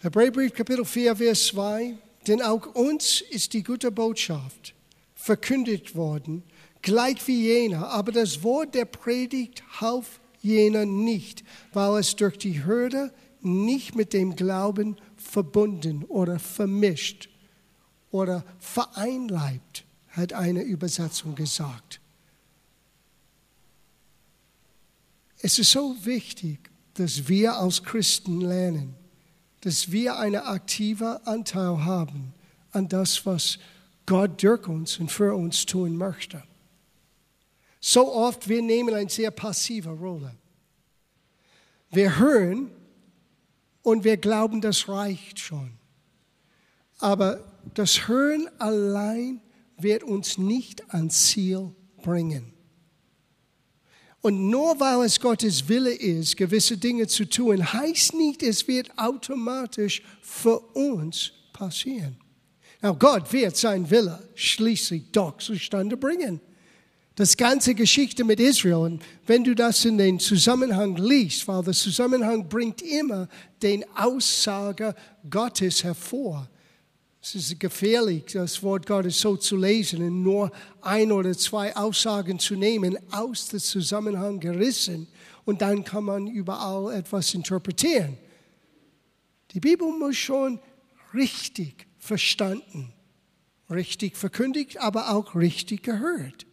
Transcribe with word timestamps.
Hebräerbrief 0.00 0.54
Kapitel 0.54 0.84
4, 0.84 1.16
Vers 1.16 1.46
2. 1.48 1.98
Denn 2.28 2.40
auch 2.40 2.66
uns 2.74 3.20
ist 3.20 3.52
die 3.52 3.64
gute 3.64 3.90
Botschaft 3.90 4.74
verkündigt 5.16 5.96
worden, 5.96 6.44
gleich 6.82 7.26
wie 7.26 7.42
jener, 7.42 7.88
aber 7.88 8.12
das 8.12 8.44
Wort 8.44 8.76
der 8.76 8.84
Predigt 8.84 9.64
half 9.80 10.20
jener 10.40 10.86
nicht, 10.86 11.42
weil 11.72 11.98
es 11.98 12.14
durch 12.14 12.38
die 12.38 12.64
Hürde 12.64 13.12
nicht 13.40 13.96
mit 13.96 14.12
dem 14.12 14.36
Glauben 14.36 14.96
verbunden 15.16 16.04
oder 16.04 16.38
vermischt 16.38 17.28
oder 18.12 18.44
vereinleibt, 18.60 19.84
hat 20.10 20.32
eine 20.32 20.62
Übersetzung 20.62 21.34
gesagt. 21.34 22.00
Es 25.40 25.58
ist 25.58 25.72
so 25.72 25.96
wichtig, 26.04 26.70
dass 26.94 27.28
wir 27.28 27.56
als 27.56 27.82
Christen 27.82 28.40
lernen, 28.40 28.94
dass 29.60 29.90
wir 29.90 30.18
einen 30.18 30.42
aktiven 30.42 31.16
Anteil 31.26 31.84
haben 31.84 32.34
an 32.72 32.88
das, 32.88 33.26
was 33.26 33.58
Gott 34.06 34.42
durch 34.42 34.66
uns 34.68 34.98
und 34.98 35.10
für 35.10 35.34
uns 35.34 35.66
tun 35.66 35.96
möchte. 35.96 36.42
So 37.80 38.12
oft, 38.12 38.48
wir 38.48 38.62
nehmen 38.62 38.94
eine 38.94 39.08
sehr 39.08 39.30
passive 39.30 39.90
Rolle. 39.90 40.34
Wir 41.90 42.18
hören 42.18 42.70
und 43.82 44.04
wir 44.04 44.16
glauben, 44.16 44.60
das 44.60 44.88
reicht 44.88 45.38
schon. 45.38 45.72
Aber 46.98 47.44
das 47.74 48.08
Hören 48.08 48.48
allein 48.58 49.40
wird 49.76 50.02
uns 50.02 50.38
nicht 50.38 50.92
ans 50.92 51.26
Ziel 51.26 51.74
bringen. 52.02 52.52
Und 54.20 54.50
nur 54.50 54.80
weil 54.80 55.06
es 55.06 55.20
Gottes 55.20 55.68
Wille 55.68 55.92
ist, 55.92 56.36
gewisse 56.36 56.76
Dinge 56.76 57.06
zu 57.06 57.24
tun, 57.24 57.72
heißt 57.72 58.14
nicht, 58.14 58.42
es 58.42 58.66
wird 58.66 58.90
automatisch 58.98 60.02
für 60.20 60.58
uns 60.58 61.32
passieren. 61.52 62.16
Now, 62.82 62.94
Gott 62.94 63.32
wird 63.32 63.56
sein 63.56 63.88
Wille 63.90 64.28
schließlich 64.34 65.10
doch 65.12 65.38
zustande 65.38 65.96
bringen. 65.96 66.40
Das 67.14 67.36
ganze 67.36 67.74
Geschichte 67.74 68.22
mit 68.22 68.38
Israel, 68.38 68.74
und 68.74 69.02
wenn 69.26 69.42
du 69.42 69.54
das 69.54 69.84
in 69.84 69.98
den 69.98 70.20
Zusammenhang 70.20 70.96
liest, 70.96 71.48
weil 71.48 71.64
der 71.64 71.72
Zusammenhang 71.72 72.48
bringt 72.48 72.80
immer 72.80 73.28
den 73.60 73.84
Aussage 73.96 74.94
Gottes 75.28 75.82
hervor. 75.82 76.48
Es 77.28 77.34
ist 77.34 77.60
gefährlich, 77.60 78.24
das 78.32 78.62
Wort 78.62 78.86
Gottes 78.86 79.20
so 79.20 79.36
zu 79.36 79.58
lesen 79.58 80.02
und 80.02 80.22
nur 80.22 80.50
ein 80.80 81.12
oder 81.12 81.36
zwei 81.36 81.76
Aussagen 81.76 82.38
zu 82.38 82.54
nehmen, 82.54 82.96
aus 83.12 83.48
dem 83.48 83.60
Zusammenhang 83.60 84.40
gerissen 84.40 85.06
und 85.44 85.60
dann 85.60 85.84
kann 85.84 86.04
man 86.04 86.26
überall 86.26 86.94
etwas 86.94 87.34
interpretieren. 87.34 88.16
Die 89.50 89.60
Bibel 89.60 89.88
muss 89.92 90.16
schon 90.16 90.58
richtig 91.12 91.86
verstanden, 91.98 92.94
richtig 93.68 94.16
verkündigt, 94.16 94.80
aber 94.80 95.10
auch 95.10 95.34
richtig 95.34 95.82
gehört. 95.82 96.46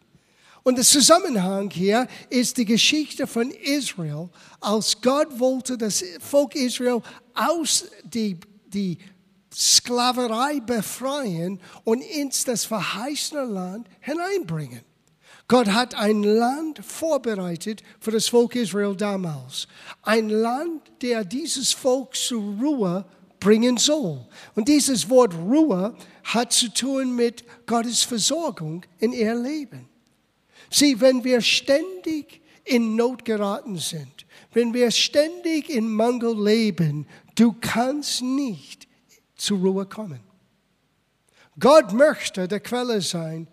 Und 0.64 0.76
der 0.76 0.84
Zusammenhang 0.84 1.70
hier 1.70 2.06
ist 2.30 2.58
die 2.58 2.66
Geschichte 2.66 3.28
von 3.28 3.50
Israel, 3.50 4.28
als 4.60 5.00
Gott 5.02 5.40
wollte 5.40 5.78
das 5.78 6.04
Volk 6.20 6.54
Israel 6.54 7.02
aus 7.34 7.86
die, 8.04 8.38
die 8.68 8.98
Sklaverei 9.56 10.60
befreien 10.60 11.62
und 11.86 12.02
ins 12.02 12.44
das 12.44 12.66
verheißene 12.66 13.46
Land 13.46 13.88
hineinbringen. 14.02 14.82
Gott 15.48 15.68
hat 15.68 15.96
ein 15.96 16.24
Land 16.24 16.84
vorbereitet 16.84 17.84
für 18.00 18.12
das 18.12 18.28
Volk 18.28 18.56
Israel 18.56 18.96
damals. 18.96 19.68
Ein 20.02 20.30
Land, 20.30 20.82
der 21.02 21.24
dieses 21.24 21.72
Volk 21.72 22.16
zur 22.16 22.42
Ruhe 22.60 23.06
bringen 23.40 23.78
soll. 23.78 24.26
Und 24.56 24.68
dieses 24.68 25.08
Wort 25.10 25.36
Ruhe 25.36 25.96
hat 26.24 26.52
zu 26.52 26.74
tun 26.74 27.16
mit 27.16 27.46
Gottes 27.68 28.02
Versorgung 28.04 28.84
in 29.00 29.14
ihr 29.14 29.36
Leben. 29.36 29.88
Sieh, 30.72 31.00
wenn 31.00 31.24
wir 31.24 31.42
ständig 31.42 32.42
in 32.64 32.96
Not 32.96 33.24
geraten 33.24 33.78
sind, 33.78 34.26
wenn 34.52 34.74
wir 34.74 34.90
ständig 34.90 35.70
in 35.70 35.88
Mangel 35.88 36.44
leben, 36.44 37.08
du 37.36 37.54
kannst 37.54 38.24
nicht 38.24 38.85
zur 39.36 39.60
Ruhe 39.60 39.86
kommen. 39.86 40.20
Gott 41.60 41.94
möchte 41.94 42.48
der 42.48 42.60
Quelle 42.60 43.02
sein 43.02 43.48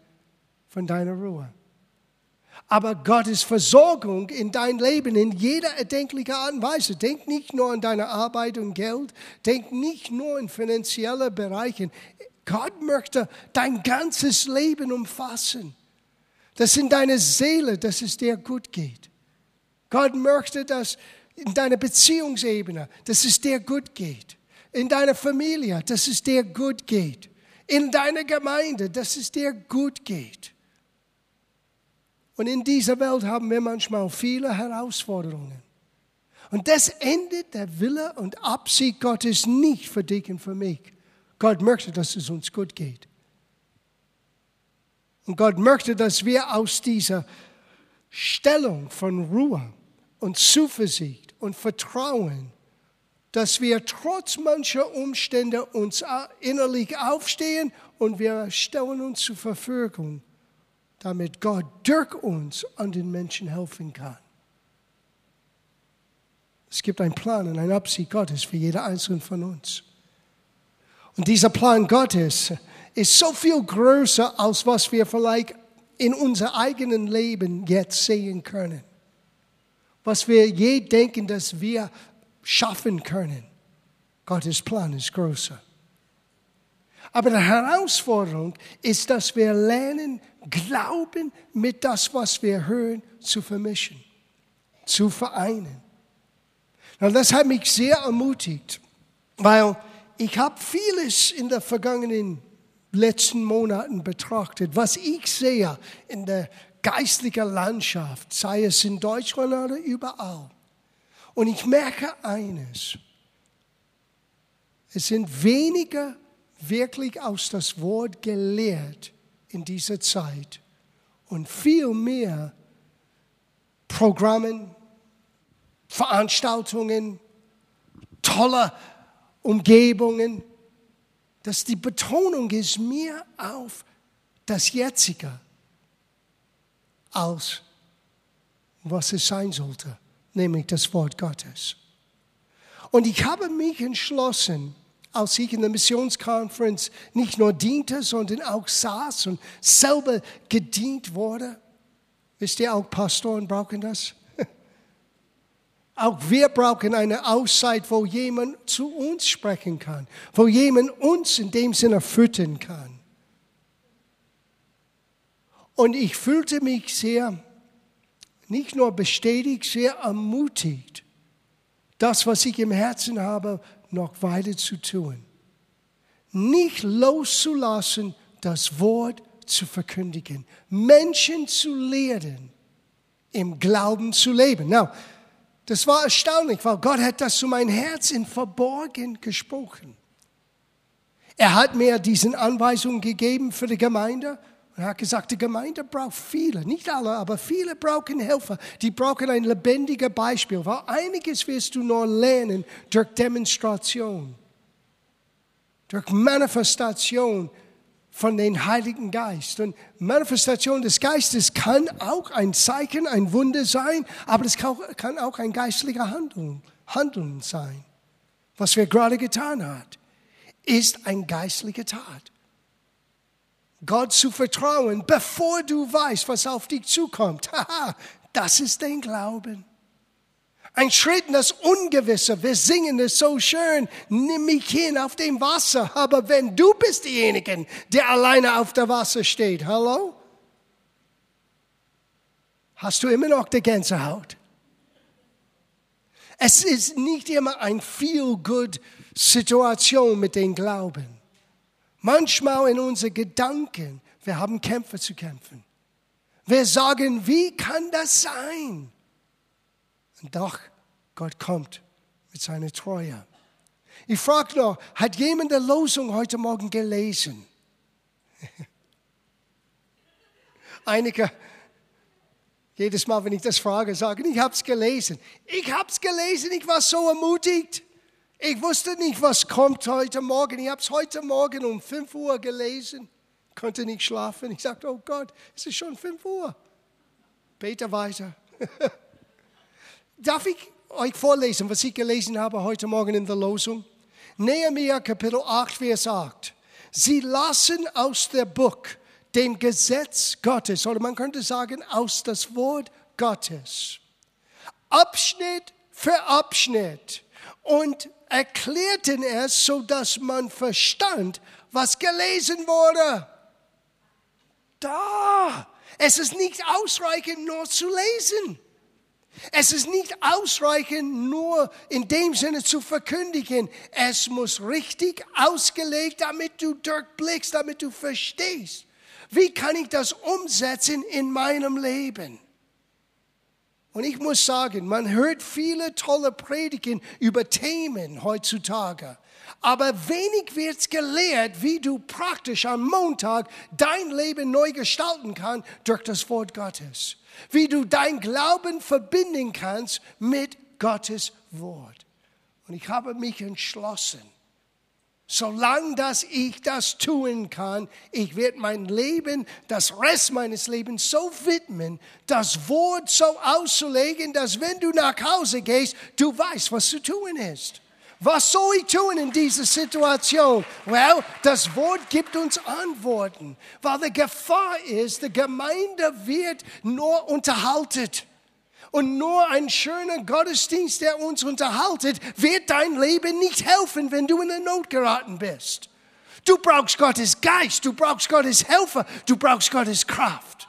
von 0.69 0.87
deiner 0.87 1.13
Ruhe. 1.13 1.53
Aber 2.69 2.95
Gottes 2.95 3.43
Versorgung 3.43 4.29
in 4.31 4.51
dein 4.51 4.79
Leben 4.79 5.15
in 5.17 5.33
jeder 5.33 5.71
erdenklichen 5.77 6.35
Art 6.35 6.55
und 6.55 6.63
Weise. 6.63 6.97
Denk 6.97 7.29
nicht 7.29 7.53
nur 7.53 7.73
an 7.73 7.81
deine 7.81 8.09
Arbeit 8.09 8.59
und 8.59 8.75
Geld. 8.75 9.13
Denk 9.45 9.73
nicht 9.73 10.11
nur 10.11 10.39
in 10.39 10.49
finanzielle 10.49 11.31
Bereichen. 11.31 11.91
Gott 12.45 12.81
möchte 12.83 13.29
dein 13.53 13.83
ganzes 13.83 14.47
Leben 14.47 14.91
umfassen. 14.91 15.75
Dass 16.57 16.77
in 16.77 16.89
deiner 16.89 17.19
Seele, 17.19 17.79
dass 17.79 18.03
es 18.03 18.17
dir 18.17 18.37
gut 18.37 18.73
geht. 18.73 19.11
Gott 19.91 20.15
möchte, 20.15 20.65
dass 20.65 20.97
in 21.35 21.55
deiner 21.55 21.77
Beziehungsebene, 21.77 22.89
dass 23.05 23.25
es 23.25 23.41
dir 23.41 23.61
gut 23.61 23.95
geht 23.95 24.37
in 24.73 24.89
deiner 24.89 25.15
Familie, 25.15 25.83
dass 25.85 26.09
es 26.09 26.23
dir 26.23 26.43
gut 26.43 26.87
geht. 26.87 27.31
In 27.67 27.91
deiner 27.91 28.25
Gemeinde, 28.25 28.91
dass 28.91 29.17
es 29.17 29.31
dir 29.31 29.53
gut 29.53 30.05
geht. 30.05 30.53
Und 32.37 32.47
in 32.47 32.65
dieser 32.65 32.99
Welt 32.99 33.25
haben 33.25 33.51
wir 33.51 33.61
manchmal 33.61 34.09
viele 34.09 34.57
Herausforderungen. 34.57 35.63
Und 36.51 36.69
das 36.69 36.89
endet 36.89 37.55
der 37.55 37.81
Wille 37.81 38.13
und 38.15 38.43
Absicht 38.43 39.01
Gottes 39.01 39.47
nicht 39.47 39.89
für 39.89 40.05
dich 40.05 40.31
und 40.31 40.39
für 40.39 40.55
mich. 40.55 40.81
Gott 41.39 41.63
möchte, 41.63 41.93
dass 41.93 42.17
es 42.17 42.31
uns 42.31 42.53
gut 42.53 42.75
geht. 42.75 43.09
Und 45.27 45.37
Gott 45.37 45.59
möchte, 45.59 45.95
dass 45.95 46.25
wir 46.25 46.55
aus 46.55 46.81
dieser 46.81 47.25
Stellung 48.11 48.91
von 48.91 49.25
Ruhe 49.25 49.73
und 50.19 50.37
Zuversicht 50.37 51.35
und 51.39 51.57
Vertrauen 51.57 52.53
dass 53.33 53.63
wir 53.63 53.85
trotz 53.85 54.37
mancher 54.37 54.95
Umstände 54.95 55.65
uns 55.65 56.05
innerlich 56.41 56.97
aufstehen 56.99 57.73
und 57.99 58.19
wir 58.19 58.51
stellen 58.51 59.01
uns 59.01 59.21
zur 59.21 59.37
Verfügung, 59.37 60.23
damit 60.99 61.41
Gott 61.41 61.65
durch 61.83 62.15
uns 62.15 62.67
an 62.77 62.93
den 62.93 63.11
Menschen 63.11 63.49
helfen 63.49 63.93
kann. 63.93 64.19
Es 66.71 66.83
gibt 66.83 67.01
einen 67.01 67.15
Plan 67.15 67.49
und 67.49 67.59
eine 67.59 67.75
Absicht 67.75 68.11
Gottes 68.11 68.45
für 68.45 68.57
jeder 68.57 68.85
einzelne 68.85 69.21
von 69.21 69.43
uns. 69.43 69.83
Und 71.17 71.29
dieser 71.29 71.51
Plan 71.51 71.87
Gottes 71.87 72.53
ist 72.95 73.19
so 73.19 73.33
viel 73.33 73.63
größer, 73.63 74.39
als 74.39 74.67
was 74.67 74.91
wir 74.93 75.05
vielleicht 75.05 75.55
in 75.99 76.15
unser 76.15 76.57
eigenen 76.57 77.07
Leben 77.07 77.67
jetzt 77.67 78.05
sehen 78.05 78.43
können. 78.43 78.83
Was 80.05 80.27
wir 80.27 80.49
je 80.49 80.81
denken, 80.81 81.27
dass 81.27 81.61
wir 81.61 81.91
schaffen 82.43 83.03
können. 83.03 83.45
Gottes 84.27 84.63
Plan 84.63 84.93
ist 84.93 85.13
größer. 85.13 85.61
Aber 87.13 87.31
die 87.31 87.37
Herausforderung 87.37 88.55
ist, 88.81 89.11
dass 89.11 89.35
wir 89.37 89.53
lernen, 89.53 90.21
Glauben 90.51 91.33
mit 91.53 91.85
das, 91.85 92.13
was 92.13 92.43
wir 92.43 92.67
hören, 92.67 93.03
zu 93.21 93.41
vermischen, 93.41 94.03
zu 94.85 95.09
vereinen. 95.09 95.81
Und 96.99 97.15
das 97.15 97.33
hat 97.33 97.47
mich 97.47 97.71
sehr 97.71 97.97
ermutigt, 97.97 98.81
weil 99.37 99.77
ich 100.19 100.37
habe 100.39 100.59
vieles 100.61 101.31
in 101.31 101.49
den 101.49 101.61
vergangenen 101.61 102.43
letzten 102.93 103.45
Monaten 103.45 104.03
betrachtet, 104.03 104.75
was 104.75 104.97
ich 104.97 105.27
sehe 105.27 105.79
in 106.09 106.27
der 106.27 106.49
geistlichen 106.83 107.53
Landschaft, 107.53 108.33
sei 108.33 108.65
es 108.65 108.85
in 108.85 108.99
Deutschland 108.99 109.53
oder 109.53 109.79
überall. 109.79 110.51
Und 111.35 111.47
ich 111.47 111.65
merke 111.65 112.13
eines, 112.25 112.99
es 114.93 115.07
sind 115.07 115.43
weniger 115.43 116.17
wirklich 116.61 117.21
aus 117.21 117.49
das 117.49 117.81
Wort 117.81 118.23
gelehrt 118.23 119.13
in 119.49 119.65
dieser 119.65 119.99
Zeit 119.99 120.61
und 121.27 121.49
viel 121.49 121.89
mehr 121.89 122.53
Programmen, 123.89 124.75
Veranstaltungen, 125.89 127.19
tolle 128.21 128.73
Umgebungen, 129.43 130.43
dass 131.43 131.65
die 131.65 131.77
Betonung 131.77 132.51
ist 132.51 132.79
mehr 132.79 133.27
auf 133.37 133.85
das 134.47 134.73
Jetzige 134.73 135.41
als 137.11 137.63
was 138.85 139.13
es 139.13 139.27
sein 139.27 139.53
sollte 139.53 139.99
nämlich 140.35 140.67
das 140.67 140.93
Wort 140.95 141.19
Gottes. 141.19 141.77
Und 142.91 143.07
ich 143.07 143.25
habe 143.25 143.49
mich 143.49 143.81
entschlossen, 143.81 144.75
als 145.13 145.39
ich 145.39 145.53
in 145.53 145.61
der 145.61 145.71
Missionskonferenz 145.71 146.91
nicht 147.13 147.39
nur 147.39 147.53
diente, 147.53 148.03
sondern 148.03 148.43
auch 148.43 148.69
saß 148.69 149.27
und 149.29 149.41
selber 149.61 150.21
gedient 150.49 151.15
wurde. 151.15 151.61
Wisst 152.39 152.61
ihr, 152.61 152.75
auch 152.75 152.89
Pastoren 152.89 153.47
brauchen 153.47 153.81
das. 153.81 154.15
Auch 155.95 156.19
wir 156.29 156.49
brauchen 156.49 156.95
eine 156.95 157.25
Auszeit, 157.27 157.89
wo 157.91 158.05
jemand 158.05 158.69
zu 158.69 158.93
uns 158.93 159.29
sprechen 159.29 159.79
kann, 159.79 160.09
wo 160.33 160.49
jemand 160.49 160.91
uns 161.01 161.39
in 161.39 161.51
dem 161.51 161.75
Sinne 161.75 162.01
füttern 162.01 162.59
kann. 162.59 162.99
Und 165.75 165.95
ich 165.95 166.17
fühlte 166.17 166.63
mich 166.63 166.95
sehr, 166.95 167.39
nicht 168.49 168.75
nur 168.75 168.93
bestätigt, 168.93 169.65
sehr 169.65 169.93
ermutigt, 169.95 171.05
das, 171.99 172.27
was 172.27 172.45
ich 172.47 172.59
im 172.59 172.71
Herzen 172.71 173.21
habe, 173.21 173.61
noch 173.91 174.23
weiter 174.23 174.57
zu 174.57 174.77
tun. 174.77 175.25
Nicht 176.33 176.83
loszulassen, 176.83 178.15
das 178.41 178.81
Wort 178.81 179.23
zu 179.47 179.67
verkündigen, 179.67 180.47
Menschen 180.69 181.47
zu 181.47 181.75
lehren, 181.75 182.51
im 183.31 183.59
Glauben 183.59 184.13
zu 184.13 184.33
leben. 184.33 184.69
Now, 184.69 184.89
das 185.67 185.87
war 185.87 186.05
erstaunlich, 186.05 186.65
weil 186.65 186.79
Gott 186.79 186.99
hat 186.99 187.21
das 187.21 187.37
zu 187.37 187.47
meinem 187.47 187.69
Herz 187.69 188.11
in 188.11 188.27
Verborgen 188.27 189.21
gesprochen. 189.21 189.97
Er 191.37 191.55
hat 191.55 191.75
mir 191.75 191.99
diesen 191.99 192.35
Anweisungen 192.35 193.01
gegeben 193.01 193.53
für 193.53 193.67
die 193.67 193.79
Gemeinde 193.79 194.39
er 194.77 194.87
hat 194.87 194.99
gesagt, 194.99 195.31
die 195.31 195.39
Gemeinde 195.39 195.85
braucht 195.85 196.15
viele, 196.15 196.65
nicht 196.65 196.89
alle, 196.89 197.11
aber 197.11 197.37
viele 197.37 197.77
brauchen 197.77 198.21
Helfer. 198.21 198.57
Die 198.81 198.91
brauchen 198.91 199.29
ein 199.29 199.45
lebendiges 199.45 200.11
Beispiel, 200.11 200.65
weil 200.65 200.81
einiges 200.87 201.47
wirst 201.47 201.75
du 201.75 201.83
nur 201.83 202.07
lernen 202.07 202.65
durch 202.89 203.09
Demonstration, 203.09 204.35
durch 205.89 206.09
Manifestation 206.11 207.51
von 208.11 208.37
dem 208.39 208.65
Heiligen 208.65 209.11
Geist. 209.11 209.61
Und 209.61 209.77
Manifestation 209.99 210.81
des 210.81 211.01
Geistes 211.01 211.53
kann 211.53 211.89
auch 212.01 212.31
ein 212.31 212.55
Zeichen, 212.55 213.07
ein 213.07 213.31
Wunder 213.33 213.67
sein, 213.67 214.07
aber 214.27 214.47
es 214.47 214.57
kann 214.57 215.19
auch 215.19 215.39
ein 215.39 215.53
geistlicher 215.53 216.11
Handeln, 216.11 216.63
Handeln 216.87 217.43
sein. 217.43 217.85
Was 218.57 218.77
wir 218.77 218.87
gerade 218.87 219.19
getan 219.19 219.63
haben, 219.65 219.85
ist 220.65 221.07
ein 221.07 221.27
geistliche 221.27 221.85
Tat. 221.85 222.32
Gott 223.85 224.13
zu 224.13 224.31
vertrauen, 224.31 225.05
bevor 225.07 225.63
du 225.63 225.93
weißt, 225.93 226.29
was 226.29 226.47
auf 226.47 226.69
dich 226.69 226.85
zukommt. 226.85 227.51
das 228.33 228.61
ist 228.61 228.83
dein 228.83 229.01
Glauben. 229.01 229.65
Ein 230.75 230.91
Schritt 230.91 231.27
in 231.27 231.35
das 231.35 231.53
Ungewisse. 231.53 232.43
Wir 232.43 232.57
singen 232.57 232.99
es 232.99 233.19
so 233.19 233.39
schön. 233.39 233.87
Nimm 234.09 234.47
mich 234.47 234.71
hin 234.71 234.97
auf 234.97 235.17
dem 235.17 235.39
Wasser. 235.41 235.95
Aber 235.95 236.27
wenn 236.29 236.57
du 236.57 236.73
bist 236.75 237.05
derjenige, 237.05 237.67
der 237.89 238.09
alleine 238.09 238.59
auf 238.59 238.73
dem 238.73 238.89
Wasser 238.89 239.23
steht, 239.23 239.67
hallo? 239.67 240.15
Hast 242.77 243.03
du 243.03 243.09
immer 243.09 243.29
noch 243.29 243.49
die 243.49 243.61
Gänsehaut? 243.61 244.39
Es 246.39 246.65
ist 246.65 246.97
nicht 246.97 247.29
immer 247.29 247.61
eine 247.61 247.83
Feel-Good-Situation 247.83 250.19
mit 250.19 250.35
dem 250.35 250.55
Glauben. 250.55 251.22
Manchmal 252.03 252.71
in 252.71 252.81
unseren 252.81 253.15
Gedanken, 253.15 254.01
wir 254.25 254.37
haben 254.39 254.61
Kämpfe 254.61 254.99
zu 254.99 255.15
kämpfen. 255.15 255.65
Wir 256.45 256.67
sagen, 256.67 257.25
wie 257.27 257.57
kann 257.57 257.91
das 257.93 258.23
sein? 258.23 258.91
Und 260.21 260.35
doch, 260.35 260.59
Gott 261.15 261.39
kommt 261.39 261.81
mit 262.33 262.43
seiner 262.43 262.71
Treue. 262.73 263.25
Ich 264.09 264.19
frage 264.19 264.59
noch, 264.59 264.79
hat 264.97 265.15
jemand 265.17 265.53
die 265.53 265.57
Losung 265.57 266.13
heute 266.13 266.39
Morgen 266.39 266.69
gelesen? 266.71 267.47
Einige, 270.85 271.31
jedes 272.75 273.07
Mal, 273.07 273.23
wenn 273.25 273.33
ich 273.33 273.43
das 273.43 273.59
frage, 273.59 273.95
sagen, 273.95 274.25
ich 274.25 274.39
habe 274.39 274.53
es 274.53 274.65
gelesen. 274.65 275.21
Ich 275.47 275.73
habe 275.73 275.89
es 275.89 276.01
gelesen, 276.01 276.51
ich 276.51 276.67
war 276.67 276.81
so 276.81 277.09
ermutigt. 277.09 277.85
Ich 278.45 278.61
wusste 278.61 278.97
nicht, 278.97 279.23
was 279.23 279.47
kommt 279.47 279.87
heute 279.87 280.21
Morgen. 280.21 280.59
Ich 280.59 280.69
habe 280.69 280.81
es 280.81 280.91
heute 280.91 281.23
Morgen 281.23 281.65
um 281.65 281.81
5 281.81 282.13
Uhr 282.13 282.41
gelesen, 282.41 283.09
konnte 283.55 283.87
nicht 283.87 284.03
schlafen. 284.03 284.51
Ich 284.51 284.63
sagte, 284.63 284.91
oh 284.91 285.01
Gott, 285.05 285.33
es 285.55 285.67
ist 285.67 285.77
schon 285.77 285.97
5 285.97 286.25
Uhr. 286.25 286.57
Bete 287.61 287.93
weiter. 287.93 288.35
Darf 290.19 290.45
ich 290.47 290.57
euch 290.89 291.15
vorlesen, 291.15 291.71
was 291.71 291.85
ich 291.85 291.95
gelesen 291.95 292.37
habe 292.37 292.61
heute 292.61 292.89
Morgen 292.89 293.15
in 293.15 293.25
der 293.25 293.37
Losung? 293.37 293.85
Nehemiah 294.37 294.99
Kapitel 294.99 295.41
8, 295.41 295.75
Vers 295.75 296.09
8. 296.09 296.53
Sie 296.91 297.21
lassen 297.21 297.87
aus 297.95 298.29
der 298.29 298.47
Buch, 298.47 298.83
dem 299.37 299.57
Gesetz 299.57 300.37
Gottes, 300.43 300.85
oder 300.85 300.99
man 300.99 301.15
könnte 301.15 301.43
sagen, 301.43 301.81
aus 301.85 302.25
das 302.25 302.53
Wort 302.57 302.91
Gottes, 303.17 304.01
Abschnitt 304.91 305.73
für 305.93 306.21
Abschnitt 306.25 307.23
und 307.63 308.09
erklärten 308.29 309.23
es, 309.23 309.65
so 309.65 309.83
dass 309.83 310.19
man 310.19 310.51
verstand, 310.51 311.41
was 311.71 311.99
gelesen 311.99 312.67
wurde. 312.67 313.27
Da. 314.81 315.69
Es 315.99 316.19
ist 316.19 316.35
nicht 316.35 316.63
ausreichend, 316.67 317.45
nur 317.45 317.65
zu 317.67 317.87
lesen. 317.89 318.59
Es 319.51 319.73
ist 319.73 319.89
nicht 319.89 320.15
ausreichend, 320.21 321.31
nur 321.31 321.71
in 321.89 322.07
dem 322.07 322.35
Sinne 322.35 322.63
zu 322.63 322.81
verkündigen. 322.81 323.71
Es 323.93 324.29
muss 324.29 324.61
richtig 324.61 325.25
ausgelegt, 325.37 326.21
damit 326.21 326.61
du 326.61 326.75
durchblickst, 326.75 327.55
damit 327.55 327.83
du 327.83 327.91
verstehst. 327.91 328.87
Wie 329.31 329.53
kann 329.53 329.77
ich 329.77 329.89
das 329.89 330.13
umsetzen 330.13 331.03
in 331.05 331.33
meinem 331.33 331.79
Leben? 331.79 332.42
Und 333.93 334.05
ich 334.05 334.19
muss 334.19 334.45
sagen, 334.45 334.87
man 334.87 335.11
hört 335.11 335.43
viele 335.43 335.95
tolle 335.95 336.33
Predigen 336.33 337.03
über 337.21 337.49
Themen 337.49 338.25
heutzutage. 338.25 339.19
Aber 339.61 339.93
wenig 340.09 340.57
wird 340.57 340.91
gelehrt, 340.91 341.63
wie 341.63 341.79
du 341.79 341.99
praktisch 341.99 342.65
am 342.65 342.89
Montag 342.89 343.49
dein 343.77 344.11
Leben 344.11 344.51
neu 344.51 344.73
gestalten 344.73 345.35
kannst 345.35 345.69
durch 345.85 346.03
das 346.03 346.29
Wort 346.31 346.55
Gottes. 346.55 347.17
Wie 347.51 347.69
du 347.69 347.85
dein 347.85 348.21
Glauben 348.21 348.81
verbinden 348.81 349.53
kannst 349.53 350.01
mit 350.19 350.57
Gottes 350.79 351.33
Wort. 351.51 352.07
Und 352.67 352.75
ich 352.75 352.89
habe 352.89 353.15
mich 353.15 353.41
entschlossen, 353.43 354.23
Solange 355.35 355.95
dass 355.95 356.25
ich 356.25 356.61
das 356.61 356.99
tun 356.99 357.49
kann, 357.49 357.89
ich 358.11 358.37
werde 358.37 358.61
mein 358.61 358.85
Leben, 358.85 359.47
das 359.67 359.99
Rest 359.99 360.31
meines 360.31 360.67
Lebens 360.67 361.09
so 361.09 361.33
widmen, 361.47 361.99
das 362.27 362.69
Wort 362.69 363.09
so 363.09 363.25
auszulegen, 363.43 364.35
dass 364.35 364.61
wenn 364.61 364.79
du 364.79 364.91
nach 364.91 365.19
Hause 365.25 365.63
gehst, 365.63 365.97
du 366.17 366.37
weißt, 366.37 366.71
was 366.71 366.87
zu 366.87 367.01
tun 367.01 367.37
ist. 367.37 367.81
Was 368.21 368.53
soll 368.53 368.77
ich 368.77 368.85
tun 368.85 369.17
in 369.17 369.33
dieser 369.33 369.65
Situation? 369.65 370.67
Well, 370.85 371.25
das 371.43 371.75
Wort 371.75 372.11
gibt 372.11 372.37
uns 372.37 372.61
Antworten, 372.67 373.57
weil 373.81 374.01
die 374.01 374.13
Gefahr 374.13 374.79
ist, 374.85 375.23
die 375.23 375.33
Gemeinde 375.33 376.13
wird 376.27 376.63
nur 376.83 377.27
unterhalten. 377.27 378.11
Und 378.93 379.17
nur 379.17 379.49
ein 379.49 379.71
schöner 379.71 380.23
Gottesdienst, 380.23 381.01
der 381.01 381.19
uns 381.19 381.43
unterhaltet, 381.43 382.21
wird 382.41 382.69
dein 382.69 383.01
Leben 383.01 383.39
nicht 383.39 383.65
helfen, 383.65 384.13
wenn 384.13 384.27
du 384.27 384.41
in 384.43 384.51
eine 384.51 384.63
Not 384.63 384.91
geraten 384.91 385.39
bist. 385.39 385.89
Du 386.45 386.59
brauchst 386.59 386.99
Gottes 386.99 387.41
Geist, 387.41 387.85
du 387.87 387.95
brauchst 387.95 388.29
Gottes 388.29 388.69
Helfer, 388.69 389.07
du 389.27 389.37
brauchst 389.37 389.71
Gottes 389.71 390.07
Kraft. 390.07 390.69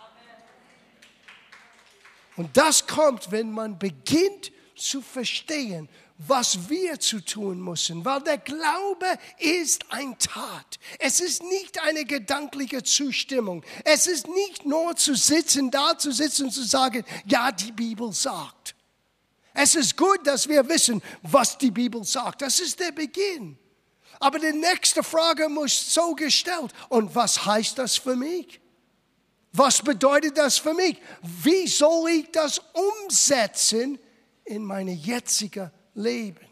Und 2.37 2.55
das 2.55 2.87
kommt, 2.87 3.29
wenn 3.29 3.51
man 3.51 3.77
beginnt 3.77 4.53
zu 4.75 5.01
verstehen, 5.01 5.89
was 6.17 6.69
wir 6.69 6.99
zu 6.99 7.19
tun 7.19 7.59
müssen, 7.59 8.05
weil 8.05 8.21
der 8.21 8.37
Glaube 8.37 9.05
ist 9.39 9.85
ein 9.91 10.17
Tat. 10.19 10.79
Es 10.99 11.19
ist 11.19 11.43
nicht 11.43 11.81
eine 11.81 12.05
gedankliche 12.05 12.83
Zustimmung. 12.83 13.63
Es 13.83 14.07
ist 14.07 14.27
nicht 14.27 14.65
nur 14.65 14.95
zu 14.95 15.15
sitzen, 15.15 15.71
da 15.71 15.97
zu 15.97 16.11
sitzen 16.11 16.45
und 16.45 16.51
zu 16.51 16.63
sagen, 16.63 17.03
ja, 17.25 17.51
die 17.51 17.71
Bibel 17.71 18.13
sagt. 18.13 18.75
Es 19.53 19.75
ist 19.75 19.97
gut, 19.97 20.25
dass 20.25 20.47
wir 20.47 20.67
wissen, 20.67 21.01
was 21.21 21.57
die 21.57 21.71
Bibel 21.71 22.03
sagt. 22.03 22.41
Das 22.41 22.59
ist 22.59 22.79
der 22.79 22.91
Beginn. 22.91 23.57
Aber 24.19 24.39
die 24.39 24.53
nächste 24.53 25.03
Frage 25.03 25.49
muss 25.49 25.93
so 25.93 26.15
gestellt. 26.15 26.71
Und 26.89 27.13
was 27.13 27.45
heißt 27.45 27.77
das 27.77 27.97
für 27.97 28.15
mich? 28.15 28.61
Was 29.51 29.81
bedeutet 29.81 30.37
das 30.37 30.57
für 30.57 30.73
mich? 30.73 30.99
Wie 31.21 31.67
soll 31.67 32.09
ich 32.09 32.31
das 32.31 32.61
umsetzen 33.03 33.99
in 34.45 34.63
meine 34.63 34.91
jetzige 34.91 35.71
leben. 35.93 36.47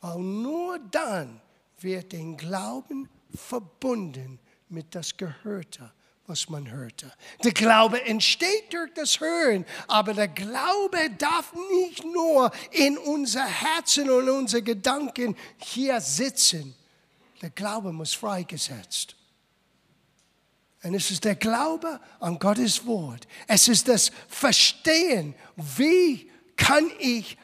Weil 0.00 0.18
nur 0.18 0.78
dann 0.90 1.40
wird 1.78 2.12
den 2.12 2.36
Glauben 2.36 3.08
verbunden 3.34 4.38
mit 4.68 4.94
das 4.94 5.16
Gehörte, 5.16 5.92
was 6.26 6.48
man 6.48 6.70
hörte. 6.70 7.12
Der 7.42 7.52
Glaube 7.52 8.04
entsteht 8.04 8.72
durch 8.72 8.92
das 8.94 9.20
Hören, 9.20 9.64
aber 9.86 10.14
der 10.14 10.28
Glaube 10.28 11.10
darf 11.18 11.52
nicht 11.70 12.04
nur 12.04 12.50
in 12.70 12.96
unser 12.98 13.46
Herzen 13.46 14.10
und 14.10 14.28
unsere 14.28 14.62
Gedanken 14.62 15.36
hier 15.58 16.00
sitzen. 16.00 16.74
Der 17.42 17.50
Glaube 17.50 17.92
muss 17.92 18.14
freigesetzt. 18.14 19.16
Und 20.82 20.94
es 20.94 21.10
ist 21.10 21.24
der 21.24 21.34
Glaube 21.34 21.98
an 22.20 22.38
Gottes 22.38 22.84
Wort. 22.86 23.26
Es 23.46 23.68
ist 23.68 23.88
das 23.88 24.12
Verstehen, 24.28 25.34
wie 25.56 26.30
kann 26.56 26.90
ich 26.98 27.38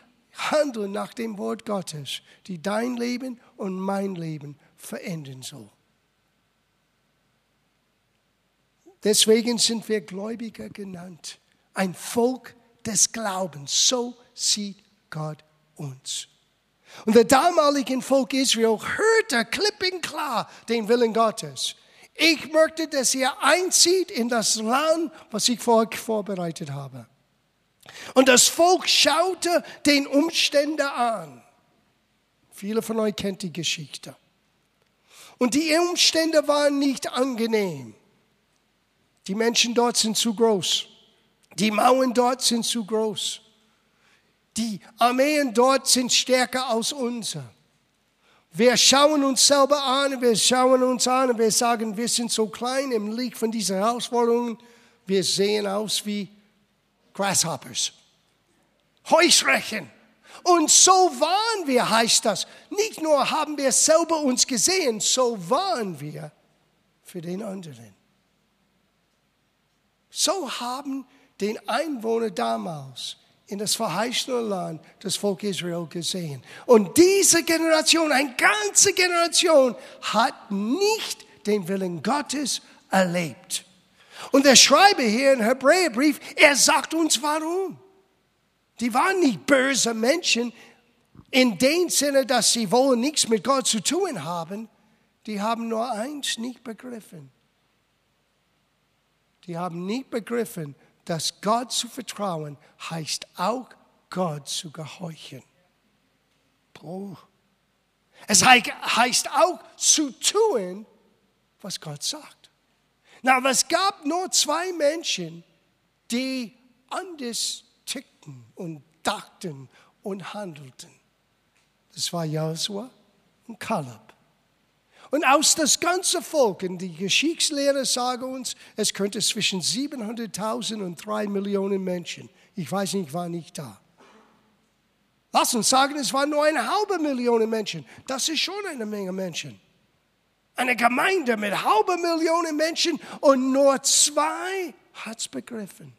handeln 0.51 0.93
nach 0.93 1.13
dem 1.13 1.39
Wort 1.39 1.67
Gottes, 1.67 2.23
die 2.47 2.61
dein 2.61 2.97
Leben 2.97 3.41
und 3.57 3.79
mein 3.79 4.15
Leben 4.15 4.59
verändern 4.77 5.43
soll. 5.43 5.71
Deswegen 9.03 9.59
sind 9.59 9.89
wir 9.89 10.03
Gläubiger 10.03 10.69
genannt. 10.69 11.39
Ein 11.75 11.95
Volk 11.95 12.55
des 12.85 13.11
Glaubens. 13.13 13.89
So 13.89 14.17
sieht 14.35 14.83
Gott 15.09 15.39
uns. 15.77 16.29
Und 17.07 17.15
der 17.15 17.25
damalige 17.25 18.01
Volk 18.03 18.35
Israel 18.35 18.79
hörte 18.79 19.45
klipp 19.47 19.93
und 19.93 20.03
klar 20.03 20.51
den 20.69 20.89
Willen 20.89 21.15
Gottes. 21.15 21.77
Ich 22.15 22.53
möchte, 22.53 22.89
dass 22.89 23.15
ihr 23.15 23.33
einzieht 23.43 24.11
in 24.11 24.29
das 24.29 24.57
Land, 24.57 25.13
was 25.31 25.49
ich 25.49 25.61
für 25.61 25.73
euch 25.73 25.97
vorbereitet 25.97 26.71
habe. 26.71 27.07
Und 28.15 28.29
das 28.29 28.49
Volk 28.49 28.89
schaute 28.89 29.65
den 29.87 30.07
Umständen 30.07 30.81
an. 30.81 31.43
Viele 32.53 32.83
von 32.83 32.99
euch 32.99 33.17
kennt 33.17 33.43
die 33.43 33.53
Geschichte. 33.53 34.15
Und 35.39 35.55
die 35.55 35.75
Umstände 35.75 36.47
waren 36.47 36.79
nicht 36.79 37.11
angenehm. 37.11 37.95
Die 39.27 39.35
Menschen 39.35 39.75
dort 39.75 39.97
sind 39.97 40.17
zu 40.17 40.35
groß. 40.35 40.87
Die 41.55 41.71
Mauern 41.71 42.13
dort 42.13 42.43
sind 42.43 42.65
zu 42.65 42.85
groß. 42.85 43.41
Die 44.57 44.81
Armeen 44.99 45.55
dort 45.55 45.87
sind 45.87 46.13
stärker 46.13 46.69
als 46.69 46.93
unsere. 46.93 47.45
Wir 48.53 48.77
schauen 48.77 49.23
uns 49.23 49.47
selber 49.47 49.83
an, 49.83 50.21
wir 50.21 50.35
schauen 50.35 50.83
uns 50.83 51.07
an 51.07 51.31
und 51.31 51.39
wir 51.39 51.53
sagen, 51.53 51.97
wir 51.97 52.09
sind 52.09 52.33
so 52.33 52.49
klein 52.49 52.91
im 52.91 53.17
Licht 53.17 53.39
von 53.39 53.51
diesen 53.51 53.77
Herausforderungen. 53.77 54.59
Wir 55.07 55.23
sehen 55.23 55.67
aus 55.67 56.05
wie 56.05 56.29
Grasshoppers. 57.21 57.93
Heuschrecken. 59.11 59.91
Und 60.43 60.71
so 60.71 60.91
waren 60.91 61.67
wir, 61.67 61.91
heißt 61.91 62.25
das. 62.25 62.47
Nicht 62.71 63.03
nur 63.03 63.31
haben 63.31 63.59
wir 63.59 63.73
selber 63.73 64.21
uns 64.21 64.47
gesehen, 64.47 65.00
so 65.00 65.37
waren 65.50 66.00
wir 66.00 66.33
für 67.03 67.21
den 67.21 67.43
anderen. 67.43 67.95
So 70.09 70.50
haben 70.50 71.07
den 71.43 71.59
Einwohner 71.69 72.31
damals 72.31 73.17
in 73.49 73.59
das 73.59 73.75
verheißene 73.75 74.41
Land 74.41 74.83
das 75.00 75.17
Volk 75.17 75.43
Israel 75.43 75.87
gesehen. 75.91 76.43
Und 76.65 76.97
diese 76.97 77.43
Generation, 77.43 78.12
eine 78.12 78.35
ganze 78.35 78.95
Generation, 78.95 79.77
hat 80.00 80.50
nicht 80.50 81.27
den 81.47 81.69
Willen 81.69 82.03
Gottes 82.03 82.62
erlebt. 82.91 83.67
Und 84.33 84.45
der 84.45 84.57
Schreiber 84.57 85.03
hier 85.03 85.33
im 85.33 85.41
Hebräerbrief, 85.41 86.21
er 86.37 86.57
sagt 86.57 86.95
uns 86.95 87.21
warum. 87.23 87.79
Die 88.81 88.93
waren 88.95 89.21
nicht 89.21 89.47
böse 89.47 89.95
Menschen 89.95 90.53
in 91.31 91.59
dem 91.59 91.89
Sinne, 91.89 92.27
dass 92.27 92.53
sie 92.53 92.71
wollen 92.71 93.00
nichts 93.00 93.29
mit 93.29 93.45
Gott 93.45 93.67
zu 93.67 93.81
tun 93.83 94.25
haben. 94.25 94.69
Die 95.27 95.41
haben 95.41 95.69
nur 95.69 95.91
eins 95.91 96.39
nicht 96.39 96.65
begriffen. 96.65 97.31
Die 99.45 99.57
haben 99.57 99.87
nicht 99.87 100.11
begriffen, 100.11 100.75
dass 101.05 101.41
Gott 101.41 101.73
zu 101.73 101.89
vertrauen 101.89 102.57
heißt 102.89 103.27
auch 103.37 103.69
Gott 104.11 104.49
zu 104.49 104.71
gehorchen. 104.71 105.43
Oh. 106.83 107.17
Es 108.27 108.45
heißt 108.45 109.31
auch 109.31 109.61
zu 109.77 110.11
tun, 110.12 110.87
was 111.61 111.81
Gott 111.81 112.03
sagt. 112.03 112.40
Na, 113.23 113.39
es 113.49 113.67
gab 113.69 114.05
nur 114.05 114.31
zwei 114.31 114.73
Menschen, 114.73 115.45
die 116.11 116.53
anders 116.89 117.65
tickten 117.85 118.45
und 118.55 118.83
dachten 119.03 119.69
und 120.03 120.35
handelten. 120.35 120.91
Das 121.95 122.12
war 122.12 122.25
Josua 122.25 122.91
und 123.47 123.59
Kaleb. 123.61 124.00
Und 125.11 125.25
aus 125.25 125.57
das 125.57 125.81
ganze 125.81 126.23
Volk, 126.23 126.62
und 126.62 126.79
die 126.79 126.95
Geschichtslehrer 126.95 127.85
sagen 127.85 128.33
uns, 128.33 128.55
es 128.77 128.95
könnte 128.95 129.19
zwischen 129.21 129.61
700.000 129.61 130.85
und 130.85 131.05
3 131.05 131.27
Millionen 131.27 131.83
Menschen. 131.83 132.31
Ich 132.55 132.71
weiß 132.71 132.95
nicht, 132.95 133.12
war 133.12 133.29
nicht 133.29 133.59
da. 133.59 133.81
Lass 135.33 135.55
uns 135.55 135.69
sagen, 135.69 135.97
es 135.97 136.12
waren 136.12 136.31
nur 136.31 136.45
eine 136.45 136.65
halbe 136.65 136.99
Million 136.99 137.49
Menschen. 137.49 137.85
Das 138.07 138.29
ist 138.29 138.41
schon 138.41 138.67
eine 138.69 138.87
Menge 138.87 139.12
Menschen. 139.12 139.61
Eine 140.57 140.76
Gemeinde 140.76 141.37
mit 141.37 141.52
halbe 141.52 141.97
Millionen 141.97 142.57
Menschen 142.57 143.00
und 143.21 143.52
nur 143.52 143.83
zwei 143.83 144.75
hat 144.92 145.19
es 145.19 145.28
begriffen. 145.28 145.95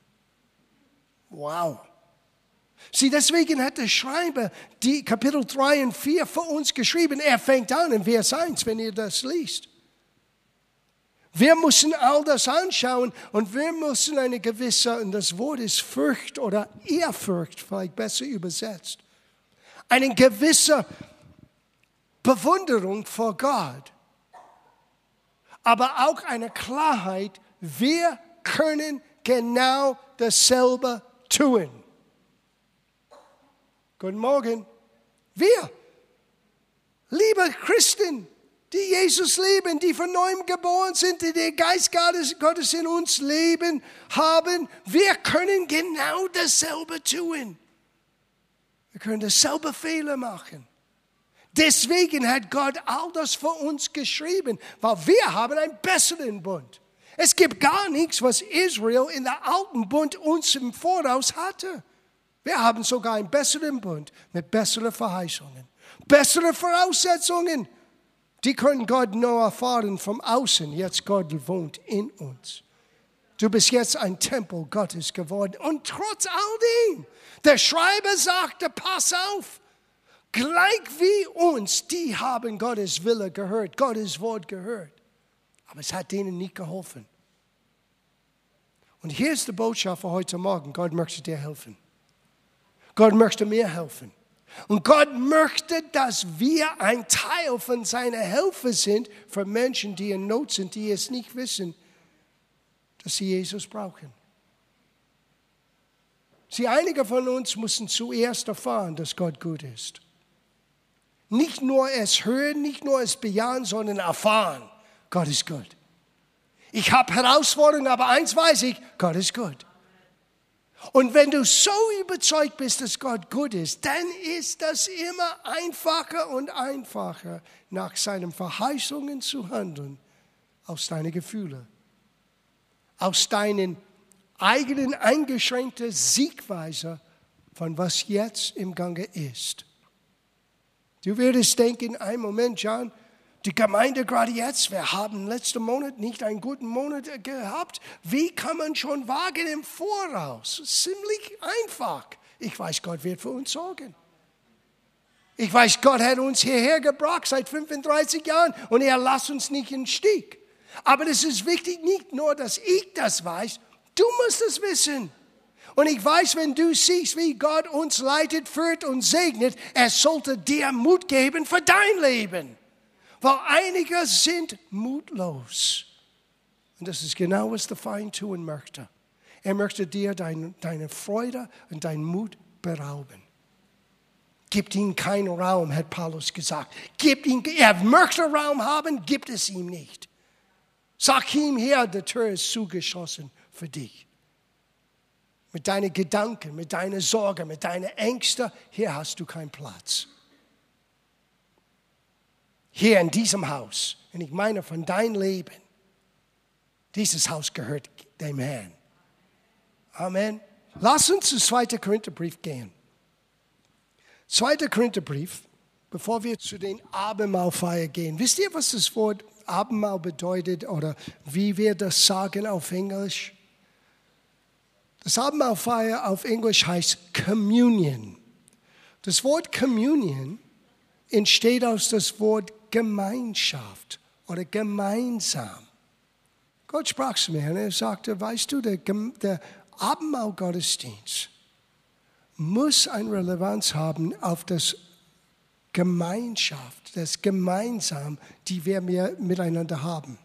Wow. 1.30 1.80
Sieh, 2.92 3.10
deswegen 3.10 3.64
hat 3.64 3.78
der 3.78 3.88
Schreiber 3.88 4.52
die 4.82 5.04
Kapitel 5.06 5.46
3 5.46 5.84
und 5.84 5.96
4 5.96 6.26
für 6.26 6.42
uns 6.42 6.74
geschrieben. 6.74 7.20
Er 7.20 7.40
fängt 7.40 7.72
an 7.72 7.92
in 7.92 8.04
Vers 8.04 8.34
1, 8.34 8.66
wenn 8.66 8.80
ihr 8.80 8.92
das 8.92 9.24
liest. 9.24 9.70
Wir 11.34 11.56
müssen 11.56 11.94
all 11.94 12.24
das 12.26 12.48
anschauen 12.48 13.14
und 13.32 13.54
wir 13.54 13.72
müssen 13.72 14.18
eine 14.18 14.40
gewisse, 14.40 15.00
und 15.00 15.14
das 15.14 15.38
Wort 15.38 15.62
ist 15.62 15.82
Furcht 15.82 16.38
oder 16.38 16.68
Ehrfurcht, 16.86 17.62
vielleicht 17.62 17.96
besser 17.96 18.26
übersetzt, 18.26 19.00
eine 19.88 20.14
gewisse 20.14 20.86
Bewunderung 22.22 23.06
vor 23.06 23.38
Gott, 23.38 23.94
aber 25.64 26.08
auch 26.08 26.24
eine 26.24 26.50
Klarheit, 26.50 27.40
wir 27.60 28.18
können 28.44 29.02
genau 29.24 29.98
dasselbe 30.18 31.02
tun. 31.30 31.70
Guten 34.00 34.18
Morgen. 34.18 34.66
Wir, 35.36 35.72
liebe 37.10 37.52
Christen, 37.62 38.28
die 38.74 38.78
Jesus 38.78 39.38
lieben, 39.38 39.80
die 39.80 39.94
von 39.94 40.12
neuem 40.12 40.46
geboren 40.46 40.96
sind, 40.96 41.22
die 41.22 41.34
den 41.34 41.56
Geist 41.56 41.92
Gottes 41.92 42.74
in 42.74 42.88
uns 42.88 43.20
leben 43.20 43.84
haben, 44.10 44.68
wir 44.86 45.16
können 45.16 45.68
genau 45.68 46.28
dasselbe 46.30 47.04
tun. 47.04 47.58
Wir 48.92 49.00
können 49.00 49.20
dasselbe 49.20 49.74
Fehler 49.74 50.18
machen. 50.18 50.68
Deswegen 51.54 52.28
hat 52.28 52.50
Gott 52.50 52.78
all 52.86 53.12
das 53.14 53.36
für 53.36 53.50
uns 53.50 53.92
geschrieben, 53.92 54.58
weil 54.80 54.96
wir 55.06 55.34
haben 55.34 55.58
einen 55.58 55.78
besseren 55.82 56.42
Bund. 56.42 56.80
Es 57.18 57.36
gibt 57.36 57.60
gar 57.60 57.90
nichts, 57.90 58.22
was 58.22 58.42
Israel 58.42 59.08
in 59.14 59.26
der 59.26 59.46
alten 59.46 59.88
Bund 59.88 60.16
uns 60.16 60.56
im 60.56 60.74
Voraus 60.74 61.36
hatte. 61.36 61.84
Wir 62.44 62.58
haben 62.58 62.84
sogar 62.84 63.16
einen 63.16 63.30
besseren 63.30 63.80
Bund 63.80 64.12
mit 64.34 64.50
besseren 64.50 64.92
Verheißungen, 64.92 65.68
bessere 66.08 66.54
Voraussetzungen. 66.54 67.68
Die 68.44 68.56
können 68.56 68.88
Gott 68.88 69.14
nur 69.14 69.42
erfahren 69.42 70.00
vom 70.00 70.20
Außen. 70.22 70.74
Jetzt 70.74 71.06
Gott 71.06 71.48
wohnt 71.48 71.78
in 71.86 72.10
uns. 72.12 72.64
Du 73.38 73.50
bist 73.50 73.72
jetzt 73.72 73.98
ein 73.98 74.20
Tempel 74.20 74.66
Gottes 74.70 75.14
geworden. 75.14 75.56
Und 75.62 75.86
trotz 75.86 76.26
all 76.26 76.94
dem, 76.96 77.06
der 77.44 77.58
Schreiber 77.58 78.16
sagte, 78.16 78.70
pass 78.70 79.14
auf, 79.14 79.61
gleich 80.32 80.82
wie 81.00 81.28
uns, 81.28 81.88
die 81.88 82.16
haben 82.16 82.58
Gottes 82.58 83.04
Wille 83.04 83.32
gehört, 83.32 83.78
Gottes 83.78 84.20
Wort 84.20 84.48
gehört. 84.48 84.92
Aber 85.68 85.80
es 85.80 85.94
hat 85.94 86.12
denen 86.12 86.38
nicht 86.38 86.56
geholfen. 86.56 87.06
Und 89.02 89.10
hier 89.10 89.34
ist 89.34 89.48
die 89.48 89.52
Botschaft 89.52 90.02
für 90.02 90.12
heute 90.12 90.38
Morgen. 90.38 90.74
Gott 90.74 90.94
möchte 90.94 91.22
dir 91.22 91.38
helfen. 91.38 91.78
Gott 92.96 93.14
möchte 93.14 93.46
mir 93.46 93.68
helfen. 93.68 94.12
Und 94.68 94.84
Gott 94.84 95.14
möchte, 95.18 95.82
dass 95.92 96.40
wir 96.40 96.82
ein 96.82 97.08
Teil 97.08 97.58
von 97.58 97.86
seiner 97.86 98.20
Hilfe 98.20 98.74
sind 98.74 99.10
für 99.28 99.46
Menschen, 99.46 99.96
die 99.96 100.12
in 100.12 100.28
Not 100.28 100.52
sind, 100.52 100.76
die 100.76 100.92
es 100.92 101.10
nicht 101.10 101.36
wissen, 101.36 101.74
dass 103.04 103.16
sie 103.16 103.30
Jesus 103.30 103.66
brauchen. 103.66 104.12
Sie, 106.50 106.68
einige 106.68 107.06
von 107.06 107.28
uns 107.30 107.56
müssen 107.56 107.88
zuerst 107.88 108.50
erfahren, 108.50 108.96
dass 108.98 109.16
Gott 109.16 109.40
gut 109.40 109.64
ist. 109.64 110.02
Nicht 111.32 111.62
nur 111.62 111.90
es 111.90 112.26
hören, 112.26 112.62
nicht 112.62 112.84
nur 112.84 113.02
es 113.02 113.16
bejahen, 113.16 113.64
sondern 113.64 114.00
erfahren, 114.00 114.70
Gott 115.10 115.30
ist 115.30 115.48
gut. 115.48 115.78
Ich 116.74 116.92
habe 116.92 117.14
Herausforderungen, 117.14 117.88
aber 117.88 118.10
eins 118.10 118.36
weiß 118.36 118.64
ich, 118.64 118.76
Gott 118.98 119.16
ist 119.16 119.34
gut. 119.34 119.66
Und 120.92 121.14
wenn 121.14 121.32
du 121.32 121.46
so 121.46 121.72
überzeugt 122.02 122.58
bist, 122.58 122.82
dass 122.82 123.00
Gott 123.00 123.32
gut 123.32 123.54
ist, 123.54 123.86
dann 123.86 124.06
ist 124.38 124.62
das 124.62 124.88
immer 124.88 125.40
einfacher 125.46 126.30
und 126.32 126.50
einfacher, 126.50 127.42
nach 127.70 127.96
seinen 127.96 128.34
Verheißungen 128.34 129.22
zu 129.22 129.48
handeln, 129.48 130.00
aus 130.66 130.88
deinen 130.88 131.14
Gefühlen, 131.14 131.66
aus 132.98 133.30
deinen 133.30 133.78
eigenen 134.38 134.96
eingeschränkten 134.96 135.94
Siegweise 135.94 137.00
von 137.54 137.78
was 137.78 138.10
jetzt 138.10 138.58
im 138.58 138.76
Gange 138.76 139.06
ist. 139.06 139.66
Du 141.04 141.18
würdest 141.18 141.58
denken, 141.58 141.96
ein 141.98 142.20
Moment, 142.20 142.62
John, 142.62 142.92
die 143.46 143.56
Gemeinde 143.56 144.06
gerade 144.06 144.32
jetzt, 144.32 144.70
wir 144.70 144.92
haben 144.92 145.26
letzten 145.26 145.64
Monat 145.64 145.98
nicht 145.98 146.22
einen 146.22 146.42
guten 146.42 146.68
Monat 146.68 147.24
gehabt. 147.24 147.82
Wie 148.04 148.30
kann 148.30 148.58
man 148.58 148.76
schon 148.76 149.08
wagen 149.08 149.48
im 149.48 149.64
Voraus? 149.64 150.62
Ziemlich 150.64 151.38
einfach. 151.66 152.06
Ich 152.38 152.58
weiß, 152.58 152.84
Gott 152.84 153.04
wird 153.04 153.20
für 153.20 153.32
uns 153.32 153.52
sorgen. 153.52 153.96
Ich 155.38 155.52
weiß, 155.52 155.82
Gott 155.82 156.02
hat 156.02 156.20
uns 156.20 156.42
hierher 156.42 156.80
gebracht 156.80 157.26
seit 157.26 157.50
35 157.50 158.24
Jahren 158.28 158.54
und 158.70 158.82
er 158.82 159.00
lässt 159.00 159.32
uns 159.32 159.50
nicht 159.50 159.72
den 159.72 159.88
Stich. 159.88 160.38
Aber 160.84 161.08
es 161.08 161.24
ist 161.24 161.48
wichtig, 161.48 161.82
nicht 161.82 162.14
nur, 162.14 162.36
dass 162.36 162.60
ich 162.60 162.94
das 162.94 163.26
weiß, 163.26 163.60
du 163.96 164.04
musst 164.24 164.44
es 164.48 164.62
wissen. 164.62 165.12
Und 165.76 165.88
ich 165.88 166.04
weiß, 166.04 166.36
wenn 166.36 166.54
du 166.54 166.74
siehst, 166.74 167.16
wie 167.18 167.34
Gott 167.34 167.68
uns 167.68 168.00
leitet, 168.00 168.50
führt 168.50 168.84
und 168.84 169.02
segnet, 169.02 169.56
er 169.74 169.90
sollte 169.90 170.38
dir 170.38 170.72
Mut 170.72 171.08
geben 171.08 171.46
für 171.46 171.62
dein 171.62 172.02
Leben. 172.02 172.58
Weil 173.22 173.38
einige 173.48 174.06
sind 174.06 174.58
mutlos. 174.72 175.86
Und 176.80 176.88
das 176.88 177.04
ist 177.04 177.16
genau, 177.16 177.52
was 177.52 177.68
der 177.68 177.78
Feind 177.78 178.16
tun 178.18 178.44
möchte. 178.44 178.90
Er 179.44 179.54
möchte 179.54 179.88
dir 179.88 180.14
dein, 180.14 180.56
deine 180.62 180.90
Freude 180.90 181.50
und 181.70 181.84
deinen 181.84 182.04
Mut 182.04 182.38
berauben. 182.62 183.22
Gibt 184.50 184.76
ihm 184.76 184.96
keinen 184.96 185.30
Raum, 185.30 185.74
hat 185.74 185.90
Paulus 185.90 186.34
gesagt. 186.34 186.74
Gibt 186.98 187.26
ihm, 187.26 187.42
er 187.58 187.74
möchte 187.76 188.24
Raum 188.24 188.62
haben, 188.62 189.06
gibt 189.06 189.30
es 189.30 189.50
ihm 189.50 189.68
nicht. 189.68 190.10
Sag 190.98 191.34
ihm 191.34 191.58
hier, 191.58 191.88
die 191.88 192.02
Tür 192.02 192.28
ist 192.28 192.52
zugeschossen 192.52 193.32
für 193.52 193.70
dich. 193.70 194.06
Mit 195.54 195.68
deinen 195.68 195.92
Gedanken, 195.92 196.56
mit 196.56 196.72
deinen 196.72 197.02
Sorgen, 197.02 197.48
mit 197.48 197.64
deinen 197.64 197.90
Ängsten, 197.98 198.52
hier 198.70 198.96
hast 198.96 199.20
du 199.20 199.26
keinen 199.26 199.50
Platz. 199.50 200.08
Hier 202.72 203.00
in 203.02 203.12
diesem 203.12 203.50
Haus, 203.50 203.98
und 204.14 204.22
ich 204.22 204.32
meine 204.32 204.64
von 204.64 204.86
deinem 204.86 205.20
Leben, 205.22 205.54
dieses 206.96 207.30
Haus 207.30 207.54
gehört 207.54 207.90
dem 208.20 208.40
Herrn. 208.40 208.72
Amen. 209.94 210.40
Lass 210.80 211.10
uns 211.10 211.30
zum 211.30 211.40
2. 211.40 211.66
Korintherbrief 211.78 212.42
gehen. 212.42 212.72
2. 214.28 214.56
Korintherbrief, 214.70 215.42
bevor 215.90 216.24
wir 216.24 216.40
zu 216.40 216.58
den 216.58 216.82
Abendmahlfeier 216.92 217.88
gehen. 217.88 218.18
Wisst 218.18 218.40
ihr, 218.40 218.54
was 218.54 218.72
das 218.72 218.96
Wort 218.96 219.26
Abendmahl 219.46 220.00
bedeutet 220.00 220.68
oder 220.68 220.96
wie 221.26 221.58
wir 221.58 221.76
das 221.76 222.06
sagen 222.06 222.48
auf 222.48 222.72
Englisch? 222.72 223.34
Das 225.04 225.18
Abendmahlfeier 225.18 226.08
auf 226.08 226.24
Englisch 226.24 226.66
heißt 226.66 227.14
Communion. 227.14 228.18
Das 229.02 229.24
Wort 229.24 229.52
Communion 229.52 230.40
entsteht 231.10 231.66
aus 231.66 231.90
das 231.90 232.20
Wort 232.20 232.52
Gemeinschaft 232.70 234.00
oder 234.28 234.46
gemeinsam. 234.46 235.68
Gott 236.68 236.88
sprach 236.88 237.16
zu 237.16 237.34
mir 237.34 237.50
und 237.50 237.58
er 237.58 237.72
sagte, 237.72 238.20
weißt 238.20 238.52
du, 238.52 238.62
der, 238.62 238.78
der 238.78 239.42
Abendmahl-Gottesdienst 239.78 241.30
muss 242.38 242.88
eine 242.88 243.12
Relevanz 243.12 243.74
haben 243.74 244.14
auf 244.22 244.46
das 244.46 244.76
Gemeinschaft, 245.74 246.96
das 246.96 247.22
Gemeinsam, 247.22 248.18
die 248.48 248.66
wir 248.66 248.82
miteinander 248.82 249.82
haben. 249.82 250.18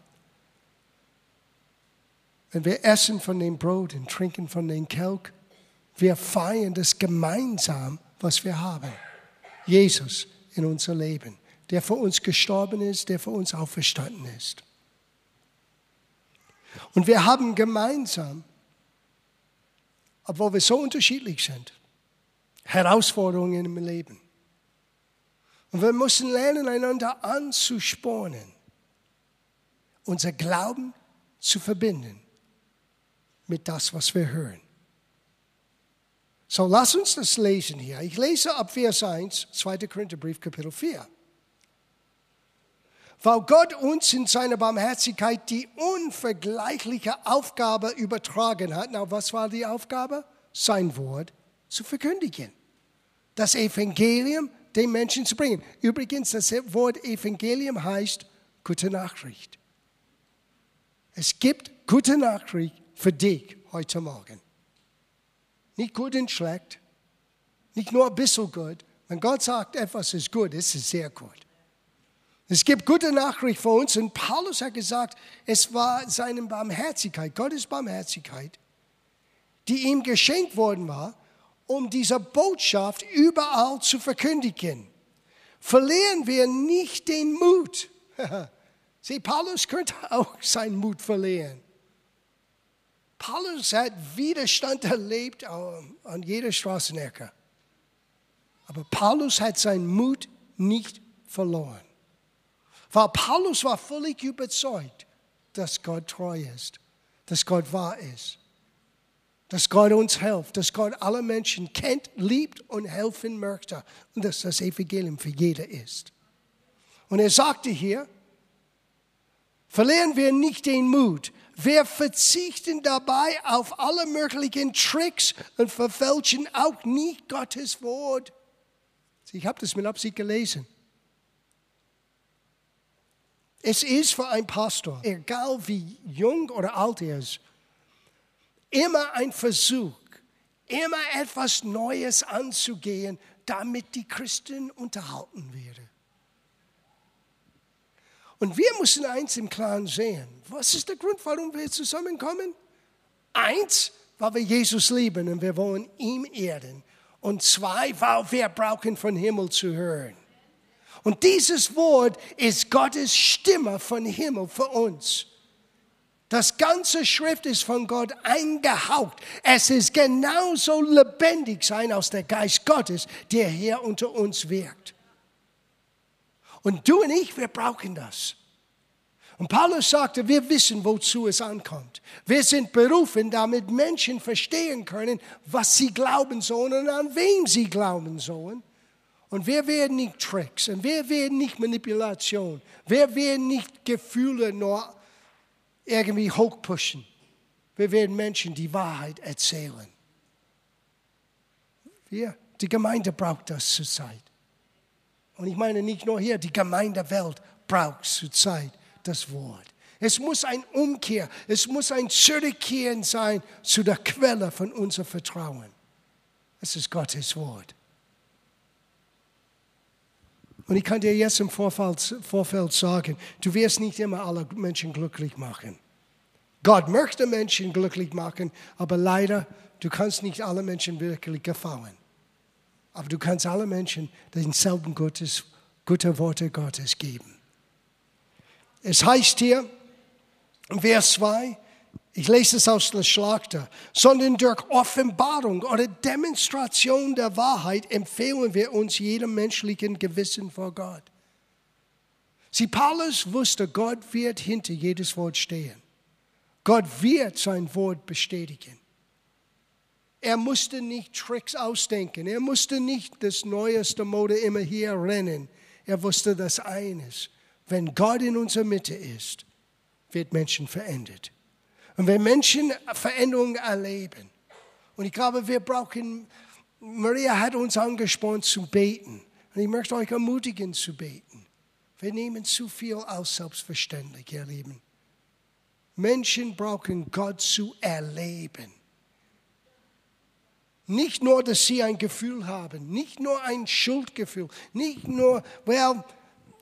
Wenn 2.57 2.65
wir 2.65 2.83
essen 2.83 3.19
von 3.19 3.39
dem 3.39 3.59
Brot 3.59 3.93
und 3.93 4.09
trinken 4.09 4.47
von 4.47 4.67
dem 4.67 4.87
Kelch, 4.87 5.31
wir 5.95 6.15
feiern 6.15 6.73
das 6.73 6.97
gemeinsam, 6.97 7.99
was 8.19 8.43
wir 8.43 8.59
haben. 8.59 8.91
Jesus 9.67 10.25
in 10.55 10.65
unser 10.65 10.95
Leben, 10.95 11.37
der 11.69 11.83
für 11.83 11.93
uns 11.93 12.19
gestorben 12.19 12.81
ist, 12.81 13.09
der 13.09 13.19
für 13.19 13.29
uns 13.29 13.53
auferstanden 13.53 14.25
ist. 14.35 14.63
Und 16.95 17.05
wir 17.05 17.25
haben 17.25 17.53
gemeinsam, 17.53 18.43
obwohl 20.23 20.53
wir 20.53 20.61
so 20.61 20.79
unterschiedlich 20.79 21.43
sind, 21.43 21.79
Herausforderungen 22.63 23.65
im 23.65 23.77
Leben. 23.77 24.19
Und 25.71 25.83
wir 25.83 25.93
müssen 25.93 26.31
lernen, 26.31 26.67
einander 26.67 27.23
anzuspornen, 27.23 28.51
unser 30.05 30.31
Glauben 30.31 30.95
zu 31.39 31.59
verbinden 31.59 32.23
mit 33.47 33.67
das, 33.67 33.93
was 33.93 34.13
wir 34.13 34.29
hören. 34.29 34.61
So, 36.47 36.65
lass 36.65 36.95
uns 36.95 37.15
das 37.15 37.37
lesen 37.37 37.79
hier. 37.79 37.99
Ich 38.01 38.17
lese 38.17 38.55
ab 38.55 38.71
Vers 38.71 39.03
1, 39.03 39.47
2. 39.51 39.79
Korintherbrief, 39.79 40.39
Kapitel 40.39 40.71
4. 40.71 41.05
Weil 43.21 43.41
Gott 43.41 43.73
uns 43.73 44.13
in 44.13 44.27
seiner 44.27 44.55
Barmherzigkeit 44.55 45.49
die 45.49 45.67
unvergleichliche 45.75 47.25
Aufgabe 47.25 47.89
übertragen 47.89 48.75
hat. 48.75 48.89
Na, 48.91 49.09
was 49.09 49.33
war 49.33 49.49
die 49.49 49.65
Aufgabe? 49.65 50.23
Sein 50.53 50.95
Wort 50.95 51.33
zu 51.67 51.83
verkündigen. 51.83 52.53
Das 53.35 53.55
Evangelium 53.55 54.49
den 54.75 54.91
Menschen 54.91 55.25
zu 55.25 55.35
bringen. 55.35 55.63
Übrigens, 55.81 56.31
das 56.31 56.53
Wort 56.73 57.03
Evangelium 57.03 57.83
heißt 57.83 58.25
gute 58.63 58.89
Nachricht. 58.89 59.57
Es 61.13 61.37
gibt 61.39 61.71
gute 61.87 62.17
Nachricht 62.17 62.83
für 62.97 63.13
dich 63.13 63.55
heute 63.71 64.01
Morgen. 64.01 64.41
Nicht 65.75 65.93
gut 65.93 66.15
und 66.15 66.31
schlecht, 66.31 66.79
nicht 67.75 67.91
nur 67.91 68.07
ein 68.07 68.15
bisschen 68.15 68.51
gut. 68.51 68.83
Wenn 69.07 69.19
Gott 69.19 69.43
sagt, 69.43 69.75
etwas 69.75 70.15
ist 70.15 70.31
gut, 70.31 70.53
ist 70.55 70.73
es 70.73 70.89
sehr 70.89 71.11
gut. 71.11 71.45
Es 72.49 72.65
gibt 72.65 72.87
gute 72.87 73.11
Nachricht 73.11 73.61
für 73.61 73.69
uns 73.69 73.95
und 73.97 74.15
Paulus 74.15 74.61
hat 74.61 74.73
gesagt, 74.73 75.15
es 75.45 75.71
war 75.73 76.09
seine 76.09 76.41
Barmherzigkeit, 76.41 77.35
Gottes 77.35 77.67
Barmherzigkeit, 77.67 78.57
die 79.67 79.83
ihm 79.83 80.01
geschenkt 80.01 80.57
worden 80.57 80.87
war, 80.87 81.13
um 81.67 81.89
diese 81.91 82.19
Botschaft 82.19 83.03
überall 83.13 83.79
zu 83.79 83.99
verkündigen. 83.99 84.87
Verlieren 85.59 86.25
wir 86.25 86.47
nicht 86.47 87.07
den 87.07 87.33
Mut. 87.33 87.89
Sieh, 89.01 89.19
Paulus 89.19 89.67
könnte 89.67 89.93
auch 90.09 90.41
seinen 90.41 90.77
Mut 90.77 90.99
verlieren. 90.99 91.61
Paulus 93.17 93.73
hat 93.73 93.93
Widerstand 94.15 94.85
erlebt 94.85 95.43
an 95.43 96.23
jeder 96.23 96.51
Straßenecke. 96.51 97.31
Aber 98.67 98.83
Paulus 98.91 99.41
hat 99.41 99.57
seinen 99.57 99.87
Mut 99.87 100.27
nicht 100.57 101.01
verloren. 101.25 101.81
Weil 102.91 103.09
Paulus 103.09 103.63
war 103.63 103.77
völlig 103.77 104.23
überzeugt, 104.23 105.05
dass 105.53 105.81
Gott 105.81 106.07
treu 106.07 106.39
ist, 106.39 106.79
dass 107.25 107.45
Gott 107.45 107.71
wahr 107.73 107.97
ist 107.97 108.37
dass 109.49 109.69
Gott 109.69 109.91
uns 109.93 110.19
hilft, 110.19 110.57
dass 110.57 110.73
Gott 110.73 110.93
alle 110.99 111.21
Menschen 111.21 111.71
kennt, 111.71 112.09
liebt 112.15 112.61
und 112.69 112.85
helfen 112.85 113.39
möchte 113.39 113.83
und 114.15 114.25
dass 114.25 114.41
das 114.41 114.61
Evangelium 114.61 115.17
für 115.17 115.29
jeder 115.29 115.67
ist. 115.67 116.11
Und 117.09 117.19
er 117.19 117.29
sagte 117.29 117.69
hier, 117.69 118.07
verlieren 119.69 120.15
wir 120.15 120.33
nicht 120.33 120.65
den 120.65 120.87
Mut. 120.87 121.31
Wir 121.59 121.85
verzichten 121.85 122.83
dabei 122.83 123.43
auf 123.43 123.79
alle 123.79 124.05
möglichen 124.05 124.73
Tricks 124.73 125.33
und 125.57 125.71
verfälschen 125.71 126.47
auch 126.53 126.83
nicht 126.85 127.27
Gottes 127.27 127.81
Wort. 127.81 128.31
Ich 129.31 129.47
habe 129.47 129.59
das 129.59 129.75
mit 129.75 129.85
Absicht 129.87 130.15
gelesen. 130.15 130.67
Es 133.63 133.81
ist 133.81 134.13
für 134.13 134.27
einen 134.27 134.45
Pastor, 134.45 135.01
egal 135.03 135.67
wie 135.67 135.97
jung 136.05 136.51
oder 136.51 136.77
alt 136.77 137.01
er 137.01 137.17
ist, 137.17 137.39
immer 138.69 139.13
ein 139.13 139.31
Versuch, 139.31 139.97
immer 140.67 141.01
etwas 141.15 141.63
Neues 141.63 142.21
anzugehen, 142.21 143.17
damit 143.47 143.95
die 143.95 144.07
Christen 144.07 144.69
unterhalten 144.69 145.51
werden. 145.53 145.86
Und 148.39 148.57
wir 148.57 148.69
müssen 148.79 149.05
eins 149.05 149.37
im 149.37 149.49
Klaren 149.49 149.87
sehen. 149.87 150.27
Was 150.49 150.73
ist 150.75 150.87
der 150.87 150.95
Grund, 150.95 151.19
warum 151.23 151.53
wir 151.53 151.69
zusammenkommen? 151.71 152.53
Eins, 153.33 153.91
weil 154.19 154.33
wir 154.35 154.41
Jesus 154.41 154.89
lieben 154.89 155.27
und 155.27 155.41
wir 155.41 155.55
wollen 155.57 155.89
ihm 155.97 156.25
ehren. 156.31 156.83
Und 157.19 157.41
zwei, 157.41 157.93
weil 157.99 158.31
wir 158.31 158.49
brauchen 158.49 158.95
von 158.95 159.15
Himmel 159.15 159.49
zu 159.49 159.73
hören. 159.73 160.15
Und 161.03 161.23
dieses 161.23 161.75
Wort 161.75 162.17
ist 162.37 162.69
Gottes 162.69 163.15
Stimme 163.15 163.79
von 163.79 164.05
Himmel 164.05 164.47
für 164.47 164.67
uns. 164.67 165.25
Das 166.29 166.57
ganze 166.57 167.05
Schrift 167.05 167.45
ist 167.45 167.63
von 167.63 167.87
Gott 167.87 168.13
eingehaucht. 168.23 169.17
Es 169.43 169.69
ist 169.69 169.93
genauso 169.93 170.81
lebendig 170.81 171.63
sein 171.63 171.93
aus 171.93 172.09
der 172.09 172.23
Geist 172.23 172.65
Gottes, 172.65 173.07
der 173.31 173.47
hier 173.47 173.81
unter 173.81 174.11
uns 174.11 174.49
wirkt. 174.49 174.93
Und 176.67 176.85
du 176.85 177.01
und 177.01 177.11
ich, 177.11 177.37
wir 177.37 177.47
brauchen 177.47 177.95
das. 177.95 178.35
Und 179.37 179.47
Paulus 179.47 179.89
sagte, 179.89 180.27
wir 180.27 180.49
wissen, 180.49 180.83
wozu 180.83 181.29
es 181.29 181.39
ankommt. 181.39 182.01
Wir 182.25 182.43
sind 182.43 182.73
berufen, 182.73 183.31
damit 183.31 183.71
Menschen 183.71 184.19
verstehen 184.19 184.83
können, 184.83 185.21
was 185.45 185.77
sie 185.77 185.93
glauben 185.93 186.41
sollen 186.41 186.73
und 186.73 186.89
an 186.89 187.15
wem 187.15 187.47
sie 187.47 187.69
glauben 187.69 188.19
sollen. 188.19 188.63
Und 189.29 189.47
wir 189.47 189.65
werden 189.65 189.95
nicht 189.95 190.19
Tricks 190.19 190.67
und 190.67 190.83
wir 190.83 191.07
werden 191.07 191.37
nicht 191.37 191.57
Manipulation. 191.57 192.61
Wir 192.85 193.15
werden 193.15 193.47
nicht 193.47 193.85
Gefühle 193.85 194.51
nur 194.51 194.93
irgendwie 195.85 196.29
hochpushen. 196.29 197.07
Wir 197.77 197.89
werden 197.93 198.13
Menschen 198.13 198.53
die 198.53 198.73
Wahrheit 198.73 199.19
erzählen. 199.19 199.87
Wir, 202.09 202.35
die 202.59 202.67
Gemeinde 202.67 203.13
braucht 203.13 203.51
das 203.51 203.71
zurzeit. 203.71 204.26
Und 205.37 205.47
ich 205.47 205.55
meine 205.55 205.83
nicht 205.83 206.05
nur 206.05 206.19
hier, 206.19 206.37
die 206.37 206.51
Gemeindewelt 206.51 207.41
braucht 207.67 208.05
zurzeit 208.05 208.71
das 209.03 209.31
Wort. 209.31 209.65
Es 209.99 210.19
muss 210.19 210.43
ein 210.43 210.63
Umkehr, 210.73 211.29
es 211.47 211.67
muss 211.67 211.91
ein 211.91 212.09
Zurückkehren 212.09 213.03
sein 213.03 213.41
zu 213.63 213.83
der 213.83 213.97
Quelle 213.97 214.51
von 214.51 214.71
unserem 214.71 215.05
Vertrauen. 215.05 215.69
Es 216.61 216.75
ist 216.75 216.89
Gottes 216.91 217.35
Wort. 217.35 217.73
Und 220.67 220.75
ich 220.75 220.83
kann 220.83 220.99
dir 220.99 221.15
jetzt 221.15 221.39
im 221.39 221.49
Vorfeld, 221.49 222.15
Vorfeld 222.21 222.73
sagen, 222.73 223.17
du 223.41 223.53
wirst 223.53 223.79
nicht 223.79 223.99
immer 223.99 224.25
alle 224.25 224.45
Menschen 224.53 224.91
glücklich 224.91 225.37
machen. 225.37 225.77
Gott 226.63 226.89
möchte 226.89 227.25
Menschen 227.25 227.71
glücklich 227.71 228.13
machen, 228.13 228.51
aber 228.77 228.97
leider, 228.97 229.47
du 229.79 229.89
kannst 229.89 230.23
nicht 230.23 230.41
alle 230.41 230.61
Menschen 230.61 230.99
wirklich 230.99 231.41
gefallen. 231.41 231.95
Aber 232.97 233.09
du 233.09 233.19
kannst 233.19 233.45
alle 233.45 233.67
Menschen 233.67 234.09
denselben 234.33 234.95
Gottes, 234.95 235.43
gute 235.85 236.17
Worte 236.17 236.49
Gottes 236.49 236.97
geben. 236.97 237.37
Es 238.81 239.05
heißt 239.05 239.37
hier, 239.37 239.69
Vers 240.79 241.11
2, 241.11 241.55
ich 242.13 242.27
lese 242.27 242.57
es 242.57 242.67
aus 242.67 242.89
der 242.89 243.03
Schlachter, 243.03 243.69
sondern 243.93 244.35
durch 244.35 244.67
Offenbarung 244.71 245.61
oder 245.61 245.87
Demonstration 245.87 247.13
der 247.13 247.37
Wahrheit 247.37 247.91
empfehlen 247.91 248.55
wir 248.55 248.73
uns 248.73 248.97
jedem 248.97 249.35
menschlichen 249.35 249.99
Gewissen 249.99 250.49
vor 250.49 250.73
Gott. 250.73 251.03
Sie, 252.49 252.65
Paulus 252.65 253.31
wusste, 253.31 253.67
Gott 253.67 254.11
wird 254.11 254.39
hinter 254.39 254.73
jedes 254.73 255.15
Wort 255.15 255.37
stehen. 255.37 255.79
Gott 256.63 256.85
wird 257.03 257.37
sein 257.37 257.69
Wort 257.75 258.07
bestätigen. 258.07 258.76
Er 260.21 260.37
musste 260.37 260.81
nicht 260.81 261.13
Tricks 261.15 261.55
ausdenken. 261.55 262.27
Er 262.27 262.39
musste 262.39 262.79
nicht 262.79 263.21
das 263.21 263.45
neueste 263.45 264.03
Mode 264.03 264.35
immer 264.37 264.59
hier 264.59 264.99
rennen. 264.99 265.47
Er 265.85 266.01
wusste 266.01 266.35
das 266.35 266.59
eines. 266.59 267.29
Wenn 267.67 267.93
Gott 267.93 268.21
in 268.21 268.37
unserer 268.37 268.63
Mitte 268.63 268.95
ist, 268.95 269.45
wird 270.11 270.33
Menschen 270.33 270.67
verändert. 270.67 271.31
Und 271.97 272.07
wenn 272.07 272.23
Menschen 272.23 272.73
Veränderungen 272.93 273.55
erleben, 273.55 274.29
und 274.95 275.05
ich 275.05 275.11
glaube, 275.11 275.47
wir 275.47 275.59
brauchen, 275.59 276.27
Maria 276.79 277.39
hat 277.39 277.55
uns 277.55 277.77
angespornt 277.77 278.45
zu 278.45 278.65
beten. 278.65 279.21
Und 279.53 279.61
ich 279.61 279.67
möchte 279.67 279.95
euch 279.95 280.11
ermutigen 280.11 280.73
zu 280.73 280.95
beten. 280.95 281.45
Wir 281.99 282.13
nehmen 282.13 282.43
zu 282.43 282.67
viel 282.67 282.95
als 282.95 283.35
selbstverständlich, 283.35 284.31
ihr 284.31 284.45
Lieben. 284.45 284.81
Menschen 285.95 286.55
brauchen 286.55 287.09
Gott 287.09 287.41
zu 287.41 287.73
erleben. 287.81 288.71
Nicht 290.87 291.21
nur, 291.21 291.43
dass 291.43 291.65
sie 291.65 291.83
ein 291.83 291.97
Gefühl 291.97 292.47
haben, 292.47 292.89
nicht 292.89 293.19
nur 293.19 293.41
ein 293.43 293.67
Schuldgefühl, 293.67 294.47
nicht 294.71 295.05
nur, 295.05 295.43
well, 295.65 296.03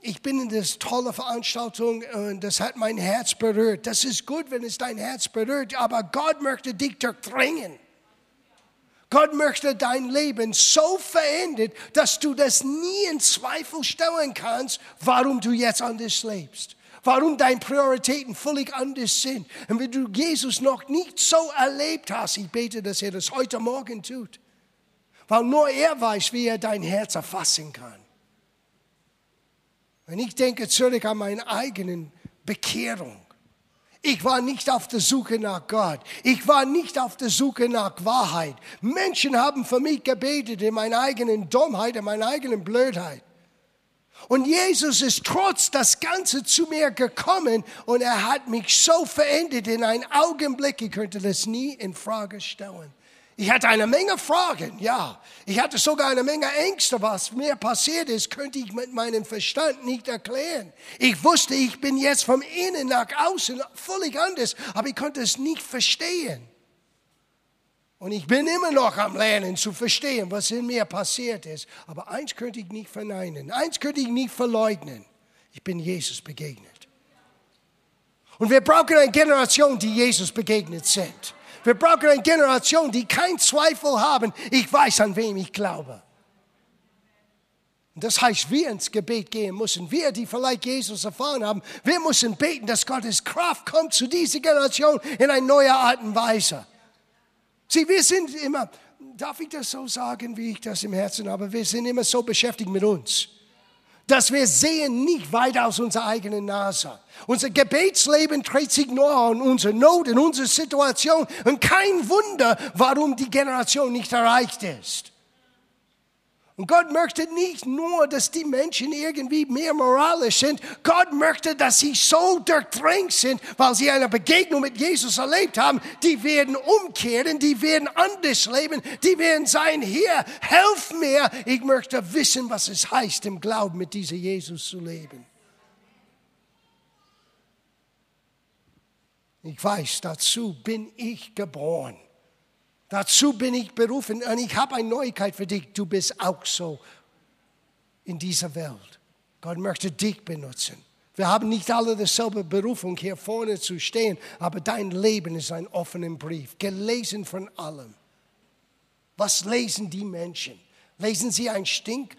ich 0.02 0.22
bin 0.22 0.40
in 0.40 0.50
das 0.50 0.80
tolle 0.80 1.14
Veranstaltung 1.14 2.04
und 2.14 2.44
das 2.44 2.60
hat 2.60 2.76
mein 2.76 2.98
Herz 2.98 3.36
berührt. 3.36 3.86
Das 3.86 4.04
ist 4.04 4.26
gut, 4.26 4.50
wenn 4.50 4.64
es 4.64 4.80
dein 4.80 4.98
Herz 4.98 5.28
berührt, 5.28 5.80
aber 5.80 6.04
Gott 6.04 6.42
möchte 6.42 6.74
dich 6.74 6.98
durchdringen. 6.98 7.80
Gott 9.12 9.36
möchte 9.36 9.76
dein 9.76 10.10
Leben 10.10 10.54
so 10.54 10.98
verändern, 10.98 11.72
dass 11.94 12.20
du 12.20 12.34
das 12.34 12.64
nie 12.64 13.06
in 13.12 13.20
Zweifel 13.20 13.84
stellen 13.84 14.34
kannst, 14.34 14.80
warum 15.02 15.40
du 15.40 15.52
jetzt 15.52 15.82
anders 15.84 16.24
lebst. 16.24 16.76
Warum 17.06 17.38
deine 17.38 17.60
Prioritäten 17.60 18.34
völlig 18.34 18.74
anders 18.74 19.22
sind. 19.22 19.46
Und 19.70 19.80
wenn 19.80 19.92
du 19.92 20.08
Jesus 20.12 20.60
noch 20.60 20.88
nicht 20.90 21.20
so 21.20 21.38
erlebt 21.56 22.10
hast, 22.10 22.38
ich 22.38 22.50
bete, 22.50 22.82
dass 22.82 23.04
er 23.04 23.12
das 23.12 23.30
heute 23.30 23.60
Morgen 23.60 24.02
tut. 24.02 24.40
Weil 25.28 25.44
nur 25.44 25.70
er 25.70 26.02
weiß, 26.02 26.34
wie 26.34 26.48
er 26.48 26.58
dein 26.58 26.82
Herz 26.82 27.14
erfassen 27.14 27.72
kann. 27.72 28.00
Und 30.08 30.18
ich 30.18 30.34
denke 30.34 30.68
zurück 30.68 31.06
an 31.06 31.18
meine 31.18 31.48
eigene 31.48 32.12
Bekehrung. 32.44 33.22
Ich 34.02 34.24
war 34.24 34.42
nicht 34.42 34.68
auf 34.72 34.88
der 34.88 35.00
Suche 35.00 35.38
nach 35.38 35.68
Gott. 35.68 36.00
Ich 36.24 36.48
war 36.48 36.66
nicht 36.66 36.98
auf 36.98 37.18
der 37.18 37.30
Suche 37.30 37.70
nach 37.70 38.04
Wahrheit. 38.04 38.56
Menschen 38.82 39.38
haben 39.38 39.64
für 39.64 39.80
mich 39.80 40.04
gebetet 40.04 40.64
in 40.64 40.74
meiner 40.74 41.02
eigenen 41.02 41.50
Dummheit, 41.52 41.96
in 41.96 42.04
meiner 42.04 42.28
eigenen 42.28 42.64
Blödheit. 42.64 43.24
Und 44.28 44.46
Jesus 44.46 45.02
ist 45.02 45.24
trotz 45.24 45.72
das 45.72 46.00
Ganze 46.00 46.44
zu 46.44 46.68
mir 46.68 46.92
gekommen 46.92 47.64
und 47.86 48.02
er 48.02 48.30
hat 48.30 48.48
mich 48.48 48.78
so 48.78 49.06
verändert 49.06 49.68
in 49.68 49.84
einem 49.84 50.06
Augenblick, 50.12 50.82
ich 50.82 50.92
könnte 50.92 51.20
das 51.20 51.46
nie 51.46 51.74
in 51.74 51.94
Frage 51.94 52.42
stellen. 52.42 52.92
Ich 53.38 53.52
hatte 53.52 53.68
eine 53.68 53.86
Menge 53.86 54.18
Fragen, 54.18 54.78
ja. 54.80 55.20
Ich 55.46 55.60
hatte 55.60 55.78
sogar 55.78 56.10
eine 56.10 56.24
Menge 56.24 56.48
Ängste, 56.58 57.02
was 57.02 57.34
mir 57.34 57.58
passiert 57.58 58.08
ist, 58.08 58.32
könnte 58.32 58.60
ich 58.60 58.72
mit 58.72 58.94
meinem 58.94 59.26
Verstand 59.26 59.86
nicht 59.86 60.08
erklären. 60.08 60.72
Ich 61.00 61.22
wusste, 61.22 61.54
ich 61.54 61.82
bin 61.82 61.98
jetzt 61.98 62.24
vom 62.24 62.42
Innen 62.42 62.88
nach 62.88 63.08
außen 63.28 63.62
völlig 63.74 64.18
anders, 64.18 64.56
aber 64.74 64.88
ich 64.88 64.96
konnte 64.96 65.22
es 65.22 65.38
nicht 65.38 65.62
verstehen. 65.62 66.48
Und 67.98 68.12
ich 68.12 68.28
bin 68.28 68.46
immer 68.46 68.72
noch 68.72 68.98
am 68.98 69.16
Lernen 69.16 69.56
zu 69.56 69.72
verstehen, 69.72 70.30
was 70.30 70.52
in 70.52 70.66
mir 70.66 70.86
passiert 70.86 71.46
ist. 71.46 71.68
Aber 71.88 72.10
eins 72.10 72.36
könnte 72.36 72.60
ich 72.60 72.70
nicht 72.70 72.90
verneinen, 72.90 73.52
eins 73.52 73.80
könnte 73.80 74.02
ich 74.02 74.08
nicht 74.08 74.32
verleugnen. 74.32 75.06
Ich 75.52 75.64
bin 75.64 75.80
Jesus 75.80 76.22
begegnet. 76.22 76.88
Und 78.38 78.50
wir 78.50 78.62
brauchen 78.62 78.98
eine 78.98 79.12
Generation, 79.12 79.80
die 79.80 79.94
Jesus 79.94 80.32
begegnet 80.32 80.86
sind. 80.86 81.34
Wir 81.64 81.74
brauchen 81.74 82.08
eine 82.08 82.22
Generation, 82.22 82.92
die 82.92 83.06
keinen 83.06 83.40
Zweifel 83.40 84.00
haben. 84.00 84.34
Ich 84.52 84.72
weiß, 84.72 85.02
an 85.02 85.16
wem 85.16 85.38
ich 85.38 85.54
glaube. 85.54 86.04
Und 87.96 88.04
das 88.04 88.22
heißt, 88.22 88.52
wir 88.52 88.70
ins 88.70 88.92
Gebet 88.92 89.32
gehen 89.32 89.56
müssen. 89.56 89.90
Wir, 89.90 90.12
die 90.12 90.26
vielleicht 90.26 90.66
Jesus 90.66 91.06
erfahren 91.06 91.46
haben, 91.46 91.62
wir 91.86 92.00
müssen 92.02 92.36
beten, 92.36 92.68
dass 92.68 92.86
Gottes 92.86 93.24
Kraft 93.24 93.66
kommt 93.66 93.94
zu 93.94 94.08
dieser 94.08 94.42
Generation 94.42 95.00
in 95.18 95.32
eine 95.32 95.46
neue 95.46 95.74
Art 95.74 96.02
und 96.02 96.14
Weise. 96.14 96.68
Sieh, 97.68 97.88
wir 97.88 98.04
sind 98.04 98.34
immer, 98.36 98.70
darf 99.18 99.40
ich 99.40 99.50
das 99.50 99.72
so 99.72 99.88
sagen, 99.88 100.36
wie 100.38 100.52
ich 100.52 100.62
das 100.62 100.84
im 100.84 100.94
Herzen 100.94 101.30
habe, 101.30 101.52
wir 101.52 101.66
sind 101.66 101.86
immer 101.86 102.04
so 102.04 102.22
beschäftigt 102.24 102.70
mit 102.70 102.84
uns 102.84 103.30
dass 104.08 104.32
wir 104.32 104.46
sehen 104.46 105.04
nicht 105.04 105.32
weit 105.34 105.58
aus 105.58 105.80
unserer 105.80 106.06
eigenen 106.06 106.46
Nase. 106.46 107.00
Unser 107.26 107.50
Gebetsleben 107.50 108.44
dreht 108.44 108.72
sich 108.72 108.88
nur 108.88 109.10
an 109.10 109.42
unsere 109.42 109.74
Not, 109.74 110.08
in 110.08 110.20
unsere 110.20 110.48
Situation 110.48 111.26
und 111.44 111.60
kein 111.60 112.08
Wunder, 112.08 112.58
warum 112.76 113.16
die 113.16 113.30
Generation 113.30 113.92
nicht 113.92 114.14
erreicht 114.14 114.62
ist. 114.62 115.12
Und 116.58 116.68
Gott 116.68 116.90
möchte 116.90 117.28
nicht 117.34 117.66
nur, 117.66 118.08
dass 118.08 118.32
die 118.32 118.46
Menschen 118.46 118.94
irgendwie 118.94 119.46
mehr 119.46 119.74
moralisch 119.74 120.38
sind. 120.38 120.62
Gott 120.84 121.12
möchte, 121.12 121.54
dass 121.54 121.80
sie 121.80 121.94
so 121.94 122.40
durchdrängt 122.40 123.12
sind, 123.12 123.42
weil 123.58 123.76
sie 123.76 123.92
eine 123.92 124.08
Begegnung 124.08 124.62
mit 124.62 124.78
Jesus 124.78 125.18
erlebt 125.18 125.58
haben. 125.58 125.82
Die 126.02 126.24
werden 126.24 126.56
umkehren, 126.56 127.40
die 127.40 127.62
werden 127.62 127.90
anders 127.90 128.46
leben, 128.46 128.82
die 129.04 129.18
werden 129.18 129.46
sein, 129.46 129.82
hier, 129.82 130.24
helf 130.40 130.94
mir. 130.98 131.30
Ich 131.46 131.62
möchte 131.62 132.14
wissen, 132.14 132.50
was 132.50 132.70
es 132.70 132.90
heißt, 132.90 133.26
im 133.26 133.42
Glauben 133.42 133.78
mit 133.78 133.94
diesem 133.94 134.18
Jesus 134.18 134.70
zu 134.70 134.80
leben. 134.80 135.26
Ich 139.44 139.62
weiß, 139.62 140.00
dazu 140.02 140.56
bin 140.64 140.90
ich 140.96 141.36
geboren. 141.36 141.98
Dazu 142.90 143.34
bin 143.34 143.54
ich 143.54 143.74
berufen 143.74 144.22
und 144.24 144.38
ich 144.38 144.56
habe 144.56 144.76
eine 144.76 144.88
Neuigkeit 144.88 145.36
für 145.36 145.48
dich. 145.48 145.74
Du 145.74 145.86
bist 145.86 146.20
auch 146.22 146.46
so 146.46 146.80
in 148.04 148.20
dieser 148.20 148.54
Welt. 148.54 149.00
Gott 149.42 149.58
möchte 149.58 149.92
dich 149.92 150.24
benutzen. 150.24 150.78
Wir 151.16 151.28
haben 151.28 151.50
nicht 151.50 151.72
alle 151.72 151.96
dieselbe 151.96 152.44
Berufung, 152.44 152.98
hier 152.98 153.16
vorne 153.16 153.60
zu 153.60 153.80
stehen, 153.80 154.18
aber 154.38 154.60
dein 154.60 154.92
Leben 154.92 155.36
ist 155.36 155.52
ein 155.52 155.68
offener 155.68 156.10
Brief, 156.10 156.58
gelesen 156.60 157.24
von 157.24 157.50
allem. 157.58 157.94
Was 159.18 159.46
lesen 159.46 159.90
die 159.90 160.04
Menschen? 160.04 160.60
Lesen 160.98 161.32
sie 161.32 161.50
einen 161.50 161.66
stink 161.66 162.16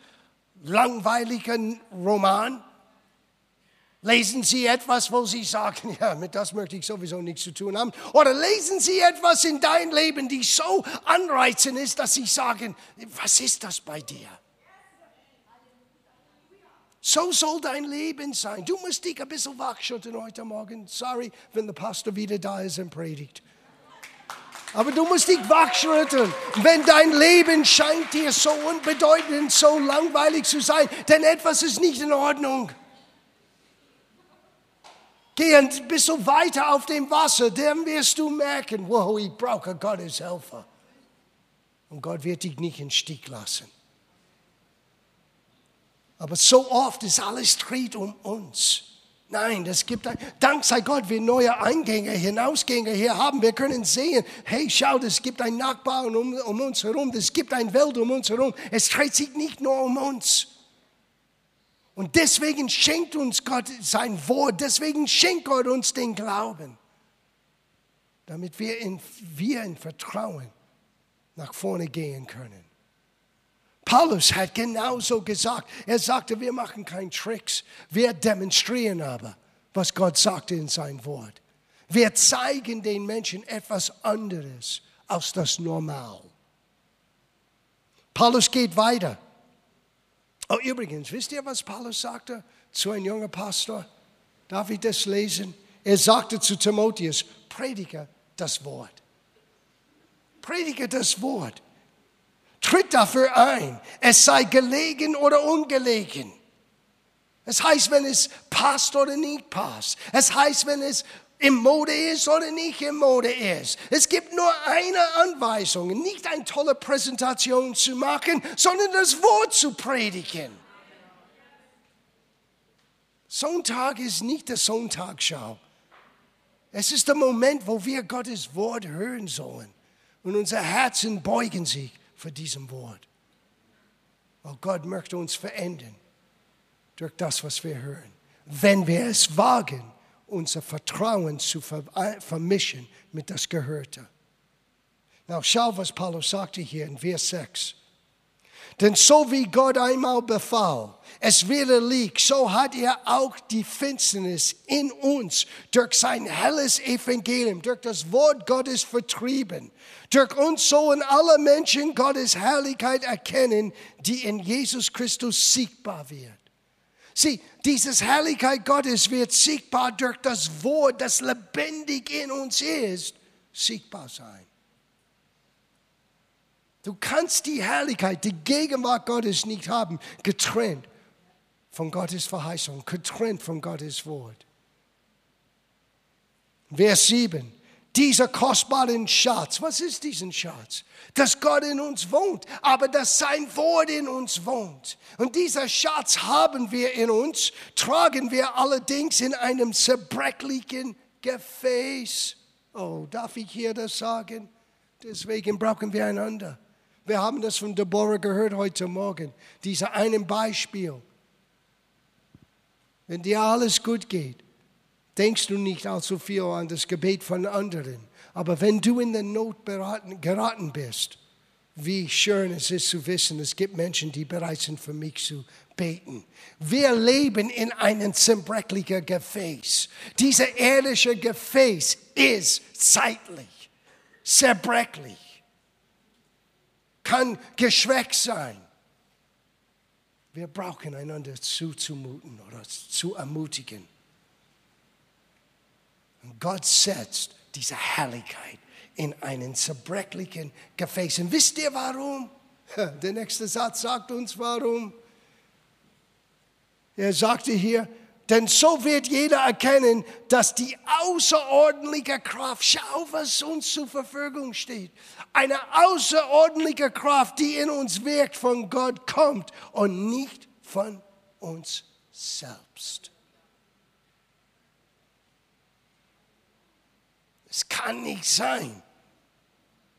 langweiligen 0.62 1.80
Roman? 1.92 2.64
Lesen 4.02 4.42
Sie 4.42 4.66
etwas, 4.66 5.10
wo 5.10 5.24
Sie 5.24 5.42
sagen, 5.42 5.96
ja, 6.00 6.14
mit 6.14 6.34
das 6.34 6.52
möchte 6.52 6.76
ich 6.76 6.86
sowieso 6.86 7.20
nichts 7.22 7.42
zu 7.42 7.52
tun 7.52 7.76
haben. 7.76 7.92
Oder 8.12 8.34
lesen 8.34 8.80
Sie 8.80 9.00
etwas 9.00 9.44
in 9.44 9.60
dein 9.60 9.90
Leben, 9.90 10.28
die 10.28 10.42
so 10.42 10.84
anreizend 11.04 11.78
ist, 11.78 11.98
dass 11.98 12.14
Sie 12.14 12.26
sagen, 12.26 12.76
was 13.20 13.40
ist 13.40 13.64
das 13.64 13.80
bei 13.80 14.00
dir? 14.00 14.28
So 17.00 17.30
soll 17.30 17.60
dein 17.60 17.84
Leben 17.84 18.32
sein. 18.32 18.64
Du 18.64 18.76
musst 18.78 19.04
dich 19.04 19.20
ein 19.20 19.28
bisschen 19.28 19.56
wachschütteln 19.58 20.20
heute 20.20 20.44
Morgen. 20.44 20.88
Sorry, 20.88 21.30
wenn 21.52 21.66
der 21.66 21.72
Pastor 21.72 22.16
wieder 22.16 22.36
da 22.38 22.62
ist 22.62 22.80
und 22.80 22.90
predigt. 22.90 23.42
Aber 24.72 24.90
du 24.90 25.04
musst 25.04 25.28
dich 25.28 25.38
wachschütteln. 25.48 26.32
Wenn 26.56 26.84
dein 26.84 27.12
Leben 27.12 27.64
scheint 27.64 28.12
dir 28.12 28.32
so 28.32 28.50
unbedeutend, 28.50 29.52
so 29.52 29.78
langweilig 29.78 30.44
zu 30.44 30.60
sein, 30.60 30.88
denn 31.08 31.22
etwas 31.22 31.62
ist 31.62 31.80
nicht 31.80 32.02
in 32.02 32.12
Ordnung. 32.12 32.72
Geh 35.36 35.54
ein 35.54 35.68
bisschen 35.86 36.26
weiter 36.26 36.74
auf 36.74 36.86
dem 36.86 37.10
Wasser, 37.10 37.50
dann 37.50 37.84
wirst 37.84 38.18
du 38.18 38.30
merken, 38.30 38.88
wow, 38.88 39.18
ich 39.18 39.30
brauche 39.30 39.74
Gottes 39.74 40.20
Helfer. 40.20 40.66
Und 41.90 42.00
Gott 42.00 42.24
wird 42.24 42.42
dich 42.42 42.58
nicht 42.58 42.80
im 42.80 42.90
Stich 42.90 43.28
lassen. 43.28 43.66
Aber 46.18 46.36
so 46.36 46.70
oft 46.70 47.02
ist 47.02 47.20
alles 47.20 47.58
dreht 47.58 47.94
um 47.94 48.14
uns. 48.22 48.82
Nein, 49.28 49.64
das 49.64 49.84
gibt 49.84 50.06
ein, 50.06 50.16
Dank 50.40 50.64
sei 50.64 50.80
Gott, 50.80 51.08
wir 51.08 51.20
neue 51.20 51.60
Eingänge, 51.60 52.12
Hinausgänge 52.12 52.92
hier 52.92 53.14
haben. 53.16 53.42
Wir 53.42 53.52
können 53.52 53.84
sehen, 53.84 54.24
hey, 54.44 54.70
schau, 54.70 54.96
es 54.98 55.20
gibt 55.20 55.42
ein 55.42 55.58
Nachbarn 55.58 56.16
um, 56.16 56.32
um 56.34 56.60
uns 56.62 56.82
herum, 56.82 57.12
es 57.14 57.30
gibt 57.30 57.52
eine 57.52 57.74
Welt 57.74 57.98
um 57.98 58.10
uns 58.10 58.30
herum. 58.30 58.54
Es 58.70 58.88
dreht 58.88 59.14
sich 59.14 59.34
nicht 59.34 59.60
nur 59.60 59.82
um 59.82 59.98
uns. 59.98 60.55
Und 61.96 62.14
deswegen 62.14 62.68
schenkt 62.68 63.16
uns 63.16 63.42
Gott 63.42 63.70
sein 63.80 64.16
Wort, 64.28 64.60
deswegen 64.60 65.08
schenkt 65.08 65.46
Gott 65.46 65.66
uns 65.66 65.94
den 65.94 66.14
Glauben, 66.14 66.76
damit 68.26 68.58
wir 68.58 68.78
in, 68.78 69.00
wir 69.34 69.62
in 69.62 69.78
Vertrauen 69.78 70.52
nach 71.36 71.54
vorne 71.54 71.86
gehen 71.86 72.26
können. 72.26 72.64
Paulus 73.86 74.34
hat 74.34 74.54
genauso 74.54 75.22
gesagt. 75.22 75.70
Er 75.86 75.98
sagte, 75.98 76.38
wir 76.38 76.52
machen 76.52 76.84
keine 76.84 77.08
Tricks, 77.08 77.64
wir 77.88 78.12
demonstrieren 78.12 79.00
aber, 79.00 79.34
was 79.72 79.94
Gott 79.94 80.18
sagte 80.18 80.54
in 80.54 80.68
sein 80.68 81.02
Wort. 81.06 81.40
Wir 81.88 82.12
zeigen 82.14 82.82
den 82.82 83.06
Menschen 83.06 83.42
etwas 83.48 84.04
anderes 84.04 84.82
als 85.06 85.32
das 85.32 85.58
Normal. 85.58 86.20
Paulus 88.12 88.50
geht 88.50 88.76
weiter. 88.76 89.16
Oh, 90.48 90.58
übrigens, 90.62 91.10
wisst 91.10 91.32
ihr, 91.32 91.44
was 91.44 91.62
Paulus 91.62 92.00
sagte 92.00 92.44
zu 92.70 92.92
einem 92.92 93.04
jungen 93.06 93.30
Pastor? 93.30 93.86
Darf 94.48 94.70
ich 94.70 94.80
das 94.80 95.06
lesen? 95.06 95.54
Er 95.82 95.98
sagte 95.98 96.38
zu 96.40 96.56
Timotheus, 96.56 97.24
predige 97.48 98.08
das 98.36 98.64
Wort. 98.64 98.92
Predige 100.40 100.88
das 100.88 101.20
Wort. 101.20 101.62
Tritt 102.60 102.94
dafür 102.94 103.36
ein, 103.36 103.80
es 104.00 104.24
sei 104.24 104.44
gelegen 104.44 105.16
oder 105.16 105.42
ungelegen. 105.42 106.32
Es 107.44 107.62
heißt, 107.62 107.90
wenn 107.92 108.04
es 108.04 108.28
passt 108.50 108.96
oder 108.96 109.16
nicht 109.16 109.50
passt. 109.50 109.98
Es 110.12 110.34
heißt, 110.34 110.66
wenn 110.66 110.82
es 110.82 111.04
im 111.38 111.54
Mode 111.54 111.92
ist 111.92 112.28
oder 112.28 112.50
nicht 112.50 112.80
im 112.80 112.96
Mode 112.96 113.30
ist. 113.30 113.78
Es 113.90 114.08
gibt 114.08 114.34
nur 114.34 114.50
eine 114.66 115.14
Anweisung, 115.16 115.88
nicht 115.88 116.26
eine 116.26 116.44
tolle 116.44 116.74
Präsentation 116.74 117.74
zu 117.74 117.94
machen, 117.94 118.42
sondern 118.56 118.92
das 118.92 119.22
Wort 119.22 119.52
zu 119.52 119.74
predigen. 119.74 120.50
Sonntag 123.28 123.98
ist 123.98 124.22
nicht 124.22 124.48
der 124.48 124.56
Sonntagsschau. 124.56 125.58
Es 126.72 126.92
ist 126.92 127.08
der 127.08 127.14
Moment, 127.14 127.66
wo 127.66 127.84
wir 127.84 128.02
Gottes 128.02 128.54
Wort 128.54 128.86
hören 128.86 129.28
sollen 129.28 129.72
und 130.22 130.36
unser 130.36 130.60
Herzen 130.60 131.22
beugen 131.22 131.66
sich 131.66 131.92
für 132.14 132.32
diesem 132.32 132.70
Wort. 132.70 133.06
Weil 134.42 134.56
Gott 134.60 134.84
möchte 134.84 135.16
uns 135.16 135.34
verändern 135.34 135.94
durch 136.96 137.12
das, 137.16 137.44
was 137.44 137.62
wir 137.62 137.80
hören. 137.80 138.12
Wenn 138.46 138.86
wir 138.86 139.06
es 139.06 139.36
wagen, 139.36 139.82
unser 140.26 140.62
Vertrauen 140.62 141.38
zu 141.38 141.60
vermischen 141.60 142.88
mit 143.12 143.30
das 143.30 143.48
Gehörte. 143.48 144.08
Now 145.28 145.42
schau, 145.42 145.76
was 145.76 145.92
Paulus 145.92 146.30
sagte 146.30 146.60
hier 146.60 146.86
in 146.86 146.98
Vers 146.98 147.28
6. 147.28 147.74
Denn 148.80 148.94
so 148.94 149.30
wie 149.30 149.44
Gott 149.44 149.78
einmal 149.78 150.20
befahl, 150.20 150.94
es 151.20 151.48
wieder 151.48 151.80
liegt, 151.80 152.20
so 152.20 152.52
hat 152.52 152.74
er 152.74 153.00
auch 153.06 153.38
die 153.50 153.64
Finsternis 153.64 154.54
in 154.66 154.92
uns 154.92 155.46
durch 155.70 155.94
sein 155.94 156.26
helles 156.26 156.78
Evangelium, 156.80 157.62
durch 157.62 157.80
das 157.80 158.12
Wort 158.12 158.46
Gottes 158.46 158.82
vertrieben. 158.82 159.72
Durch 160.10 160.36
uns 160.36 160.68
sollen 160.68 161.02
alle 161.02 161.38
Menschen 161.38 161.94
Gottes 161.94 162.36
Herrlichkeit 162.36 163.04
erkennen, 163.04 163.72
die 164.00 164.24
in 164.24 164.40
Jesus 164.40 164.92
Christus 164.92 165.54
sichtbar 165.54 166.10
wird. 166.10 166.45
Sieh, 167.18 167.40
dieses 167.64 168.02
Herrlichkeit 168.02 168.66
Gottes 168.66 169.10
wird 169.10 169.32
sichtbar 169.32 169.90
durch 169.92 170.18
das 170.18 170.62
Wort, 170.62 171.00
das 171.00 171.22
lebendig 171.22 172.10
in 172.10 172.30
uns 172.30 172.60
ist, 172.60 173.14
sichtbar 173.54 174.06
sein. 174.06 174.44
Du 176.82 176.94
kannst 177.00 177.46
die 177.46 177.62
Herrlichkeit, 177.62 178.22
die 178.22 178.34
Gegenwart 178.34 179.06
Gottes 179.06 179.46
nicht 179.46 179.66
haben, 179.70 179.98
getrennt 180.22 180.86
von 181.70 181.90
Gottes 181.90 182.26
Verheißung, 182.26 182.84
getrennt 182.84 183.42
von 183.42 183.62
Gottes 183.62 184.04
Wort. 184.04 184.44
Vers 186.70 187.06
7. 187.06 187.50
Dieser 187.96 188.28
kostbaren 188.28 189.08
Schatz, 189.08 189.62
was 189.62 189.80
ist 189.80 190.04
diesen 190.04 190.30
Schatz? 190.30 190.84
Dass 191.14 191.40
Gott 191.40 191.64
in 191.64 191.80
uns 191.80 192.12
wohnt, 192.12 192.44
aber 192.60 192.88
dass 192.88 193.18
sein 193.18 193.48
Wort 193.56 193.88
in 193.88 194.06
uns 194.06 194.44
wohnt. 194.44 194.98
Und 195.16 195.34
dieser 195.34 195.66
Schatz 195.66 196.18
haben 196.18 196.70
wir 196.70 196.92
in 196.92 197.08
uns, 197.08 197.52
tragen 197.74 198.30
wir 198.30 198.54
allerdings 198.54 199.22
in 199.22 199.32
einem 199.32 199.72
zerbrechlichen 199.72 200.94
Gefäß. 201.22 202.36
Oh, 202.74 203.06
darf 203.10 203.34
ich 203.38 203.50
hier 203.50 203.72
das 203.72 203.96
sagen? 203.96 204.50
Deswegen 205.02 205.58
brauchen 205.58 205.90
wir 205.90 206.04
einander. 206.04 206.58
Wir 207.06 207.22
haben 207.22 207.40
das 207.40 207.56
von 207.56 207.74
Deborah 207.74 208.18
gehört 208.18 208.52
heute 208.52 208.88
Morgen. 208.88 209.32
Dieser 209.64 209.92
einen 209.92 210.26
Beispiel. 210.26 211.00
Wenn 213.06 213.22
dir 213.22 213.40
alles 213.40 213.82
gut 213.82 214.06
geht, 214.06 214.44
denkst 215.16 215.46
du 215.46 215.58
nicht 215.58 215.86
allzu 215.86 216.18
viel 216.18 216.42
an 216.42 216.68
das 216.68 216.86
Gebet 216.86 217.24
von 217.24 217.46
anderen. 217.46 217.98
Aber 218.34 218.60
wenn 218.60 218.80
du 218.80 219.00
in 219.00 219.12
der 219.12 219.22
Not 219.22 219.64
beraten, 219.64 220.20
geraten 220.20 220.72
bist, 220.72 221.18
wie 221.74 222.08
schön 222.08 222.52
es 222.52 222.70
ist 222.70 222.88
zu 222.88 223.06
wissen, 223.06 223.38
es 223.40 223.54
gibt 223.54 223.76
Menschen, 223.76 224.10
die 224.12 224.24
bereit 224.24 224.60
sind, 224.60 224.80
für 224.80 224.92
mich 224.92 225.24
zu 225.24 225.44
beten. 225.76 226.24
Wir 226.58 226.94
leben 226.94 227.50
in 227.50 227.70
einem 227.72 228.14
zerbrechlichen 228.14 229.04
Gefäß. 229.04 229.88
Dieser 230.18 230.58
irdische 230.58 231.16
Gefäß 231.16 231.98
ist 232.14 232.62
zeitlich, 232.74 233.70
zerbrechlich 234.24 235.18
kann 237.06 237.38
geschwächt 237.56 238.14
sein. 238.14 238.60
Wir 240.32 240.48
brauchen 240.48 240.94
einander 240.94 241.34
zuzumuten 241.40 242.40
oder 242.46 242.62
zu 242.64 243.14
ermutigen. 243.14 243.86
Und 246.22 246.40
Gott 246.40 246.64
setzt 246.64 247.34
diese 247.54 247.76
Herrlichkeit 247.76 248.58
in 248.96 249.14
einen 249.22 249.54
zerbrechlichen 249.54 250.52
Gefäß. 250.76 251.20
Und 251.20 251.32
wisst 251.32 251.58
ihr 251.58 251.72
warum? 251.72 252.30
Der 253.02 253.12
nächste 253.12 253.46
Satz 253.46 253.82
sagt 253.82 254.10
uns 254.10 254.38
warum. 254.38 254.92
Er 256.96 257.12
sagte 257.12 257.52
hier, 257.52 257.88
denn 258.28 258.48
so 258.48 258.82
wird 258.82 259.06
jeder 259.06 259.38
erkennen, 259.38 260.04
dass 260.28 260.54
die 260.54 260.76
außerordentliche 261.04 262.18
Kraft, 262.18 262.64
schau, 262.64 263.06
was 263.12 263.40
uns 263.42 263.72
zur 263.72 263.86
Verfügung 263.86 264.52
steht, 264.52 264.90
eine 265.32 265.58
außerordentliche 265.72 266.90
Kraft, 266.90 267.38
die 267.38 267.56
in 267.56 267.70
uns 267.70 268.04
wirkt, 268.04 268.36
von 268.36 268.68
Gott 268.68 269.06
kommt 269.06 269.52
und 269.72 270.08
nicht 270.08 270.48
von 270.60 271.00
uns 271.38 271.84
selbst. 272.10 273.12
Es 277.48 277.68
kann 277.68 278.02
nicht 278.02 278.24
sein, 278.24 278.82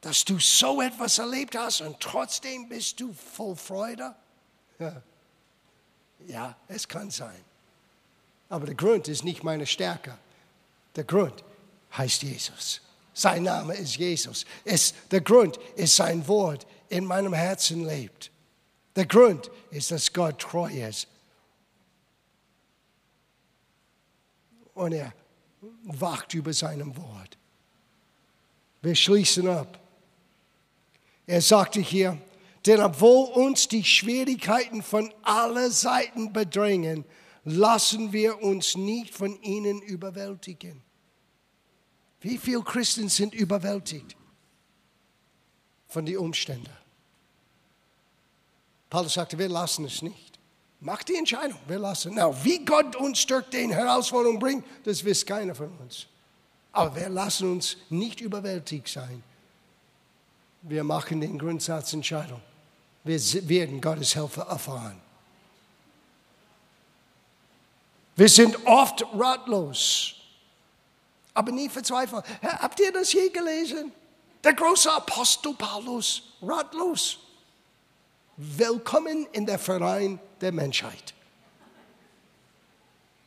dass 0.02 0.24
du 0.24 0.40
so 0.40 0.82
etwas 0.82 1.20
erlebt 1.20 1.56
hast 1.56 1.82
und 1.82 2.00
trotzdem 2.00 2.70
bist 2.70 3.00
du 3.00 3.14
voll 3.14 3.56
Freude. 3.56 4.16
Ja, 4.80 5.02
ja 6.28 6.56
es 6.68 6.88
kann 6.88 7.10
sein. 7.10 7.44
Aber 8.50 8.66
der 8.66 8.76
Grund 8.76 9.08
ist 9.08 9.24
nicht 9.24 9.44
meine 9.44 9.66
Stärke. 9.66 10.18
Der 10.96 11.04
Grund 11.04 11.44
heißt 11.98 12.24
Jesus. 12.24 12.82
Sein 13.14 13.44
Name 13.44 13.74
ist 13.76 13.98
Jesus. 13.98 14.46
Es, 14.64 14.94
der 15.10 15.22
Grund 15.22 15.58
ist 15.76 15.96
sein 15.96 16.28
Wort 16.28 16.68
in 16.90 17.04
meinem 17.06 17.34
Herzen 17.34 17.86
lebt. 17.86 18.32
Der 18.96 19.06
Grund 19.06 19.52
ist, 19.72 19.92
dass 19.92 20.14
Gott 20.14 20.40
treu 20.40 20.70
ist. 20.70 21.08
Und 24.74 24.94
er 24.94 25.12
wacht 25.84 26.34
über 26.34 26.54
seinem 26.54 26.96
Wort. 26.98 27.38
Wir 28.82 28.96
schließen 28.96 29.48
ab. 29.48 29.80
Er 31.26 31.42
sagte 31.42 31.80
hier, 31.80 32.18
denn 32.66 32.82
obwohl 32.82 33.30
uns 33.30 33.68
die 33.68 33.84
Schwierigkeiten 33.84 34.84
von 34.84 35.14
allen 35.24 35.72
Seiten 35.72 36.34
bedrängen, 36.34 37.06
lassen 37.44 38.12
wir 38.12 38.42
uns 38.42 38.76
nicht 38.76 39.14
von 39.14 39.42
ihnen 39.42 39.82
überwältigen. 39.82 40.84
Wie 42.20 42.38
viele 42.38 42.62
Christen 42.62 43.10
sind 43.10 43.34
überwältigt 43.34 44.18
von 45.88 46.06
den 46.06 46.18
Umständen? 46.18 46.70
Paulus 48.90 49.14
sagte, 49.14 49.38
wir 49.38 49.50
lassen 49.50 49.86
es 49.86 50.02
nicht. 50.02 50.27
Mach 50.80 51.02
die 51.04 51.16
Entscheidung, 51.16 51.58
wir 51.68 51.80
lassen. 51.80 52.14
Na, 52.16 52.32
wie 52.44 52.64
Gott 52.64 52.96
uns 52.96 53.26
durch 53.26 53.46
den 53.50 53.72
Herausforderungen 53.72 54.40
bringt, 54.40 54.66
das 54.84 55.04
wisst 55.04 55.26
keiner 55.26 55.56
von 55.56 55.76
uns. 55.80 56.06
Aber 56.72 56.96
wir 56.96 57.10
lassen 57.10 57.52
uns 57.54 57.78
nicht 57.90 58.22
überwältigt 58.22 58.88
sein. 58.88 59.24
Wir 60.62 60.84
machen 60.84 61.22
den 61.22 61.40
Grundsatzentscheidung. 61.40 62.42
Wir 63.04 63.20
werden 63.48 63.82
Gottes 63.82 64.14
Hilfe 64.14 64.42
erfahren. 64.42 65.02
Wir 68.16 68.30
sind 68.30 68.58
oft 68.66 69.06
ratlos, 69.14 70.16
aber 71.34 71.52
nie 71.52 71.70
verzweifelt. 71.70 72.26
Habt 72.42 72.80
ihr 72.80 72.92
das 72.92 73.14
je 73.14 73.30
gelesen? 73.30 73.92
Der 74.44 74.54
große 74.54 74.92
Apostel 74.92 75.54
Paulus, 75.54 76.24
ratlos. 76.42 77.20
Willkommen 78.38 79.28
in 79.32 79.46
der 79.46 79.60
Verein 79.60 80.20
der 80.42 80.52
Menschheit. 80.52 81.14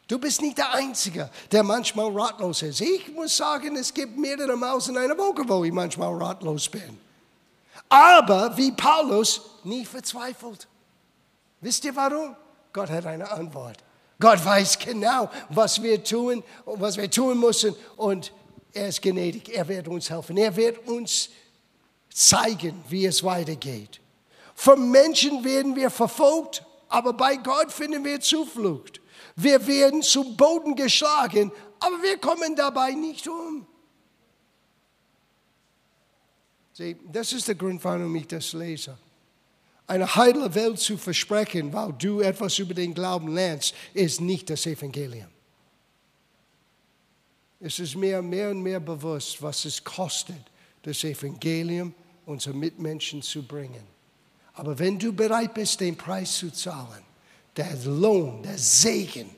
Du 0.09 0.19
bist 0.19 0.43
nicht 0.43 0.59
der 0.59 0.75
Einzige, 0.75 1.31
der 1.53 1.63
manchmal 1.63 2.11
ratlos 2.11 2.63
ist. 2.63 2.81
Ich 2.81 3.13
muss 3.13 3.37
sagen, 3.37 3.77
es 3.77 3.95
gibt 3.95 4.19
mehrere 4.19 4.57
Maus 4.57 4.89
in 4.89 4.99
einer 4.99 5.17
Woche, 5.17 5.49
wo 5.49 5.63
ich 5.63 5.73
manchmal 5.73 6.13
ratlos 6.15 6.69
bin. 6.69 6.99
Aber 7.89 8.57
wie 8.57 8.73
Paulus, 8.73 9.41
nie 9.63 9.85
verzweifelt. 9.85 10.67
Wisst 11.61 11.85
ihr 11.85 11.95
warum? 11.95 12.35
Gott 12.73 12.91
hat 12.91 13.07
eine 13.07 13.31
Antwort. 13.31 13.79
Gott 14.19 14.45
weiß 14.45 14.79
genau, 14.79 15.31
was 15.49 15.83
wir 15.83 16.03
tun 16.03 16.43
und 16.65 16.81
was 16.81 16.97
wir 16.97 17.11
tun 17.11 17.39
müssen. 17.39 17.75
Und 17.97 18.33
er 18.73 18.89
ist 18.89 19.03
gnädig. 19.03 19.49
Er 19.55 19.67
wird 19.69 19.89
uns 19.89 20.11
helfen. 20.11 20.37
Er 20.37 20.55
wird 20.57 20.87
uns 20.89 21.31
zeigen, 22.13 22.83
wie 22.89 23.07
es 23.07 23.23
weitergeht. 23.23 24.01
Von 24.55 24.91
Menschen 24.91 25.43
werden 25.45 25.75
wir 25.75 25.91
verfolgt, 25.91 26.65
aber 26.91 27.15
bei 27.15 27.37
Gott 27.37 27.73
finden 27.73 28.05
wir 28.05 28.21
Zuflucht. 28.21 29.01
Wir 29.37 29.67
werden 29.67 30.03
zu 30.03 30.37
Boden 30.37 30.77
geschlagen, 30.77 31.51
aber 31.79 32.03
wir 32.03 32.19
kommen 32.19 32.55
dabei 32.55 32.93
nicht 32.93 33.27
um. 33.27 33.67
Sieh, 36.75 36.99
das 37.11 37.33
ist 37.33 37.49
der 37.49 37.55
Grund, 37.55 37.83
warum 37.83 38.15
ich 38.17 38.27
das 38.27 38.53
lese 38.53 38.99
eine 39.91 40.15
heile 40.15 40.55
Welt 40.55 40.79
zu 40.79 40.97
versprechen, 40.97 41.73
weil 41.73 41.93
du 41.95 42.21
etwas 42.21 42.61
über 42.61 42.75
den 42.75 42.95
Glauben 42.95 43.35
lernst, 43.35 43.75
ist 43.93 44.21
nicht 44.21 44.49
das 44.49 44.65
Evangelium. 44.65 45.27
Es 47.59 47.81
ist 47.81 47.97
mir 47.97 48.23
mehr 48.23 48.51
und 48.51 48.63
mehr 48.63 48.79
bewusst, 48.79 49.43
was 49.43 49.65
es 49.65 49.83
kostet, 49.83 50.41
das 50.83 51.03
Evangelium 51.03 51.93
unseren 52.25 52.61
Mitmenschen 52.61 53.21
zu 53.21 53.43
bringen. 53.43 53.83
Aber 54.61 54.79
wenn 54.79 54.99
du 54.99 55.11
bereit 55.11 55.55
bist, 55.55 55.81
den 55.81 55.97
Preis 55.97 56.37
zu 56.37 56.53
zahlen, 56.53 57.03
der 57.57 57.75
Lohn, 57.87 58.43
der 58.43 58.59
Segen 58.59 59.31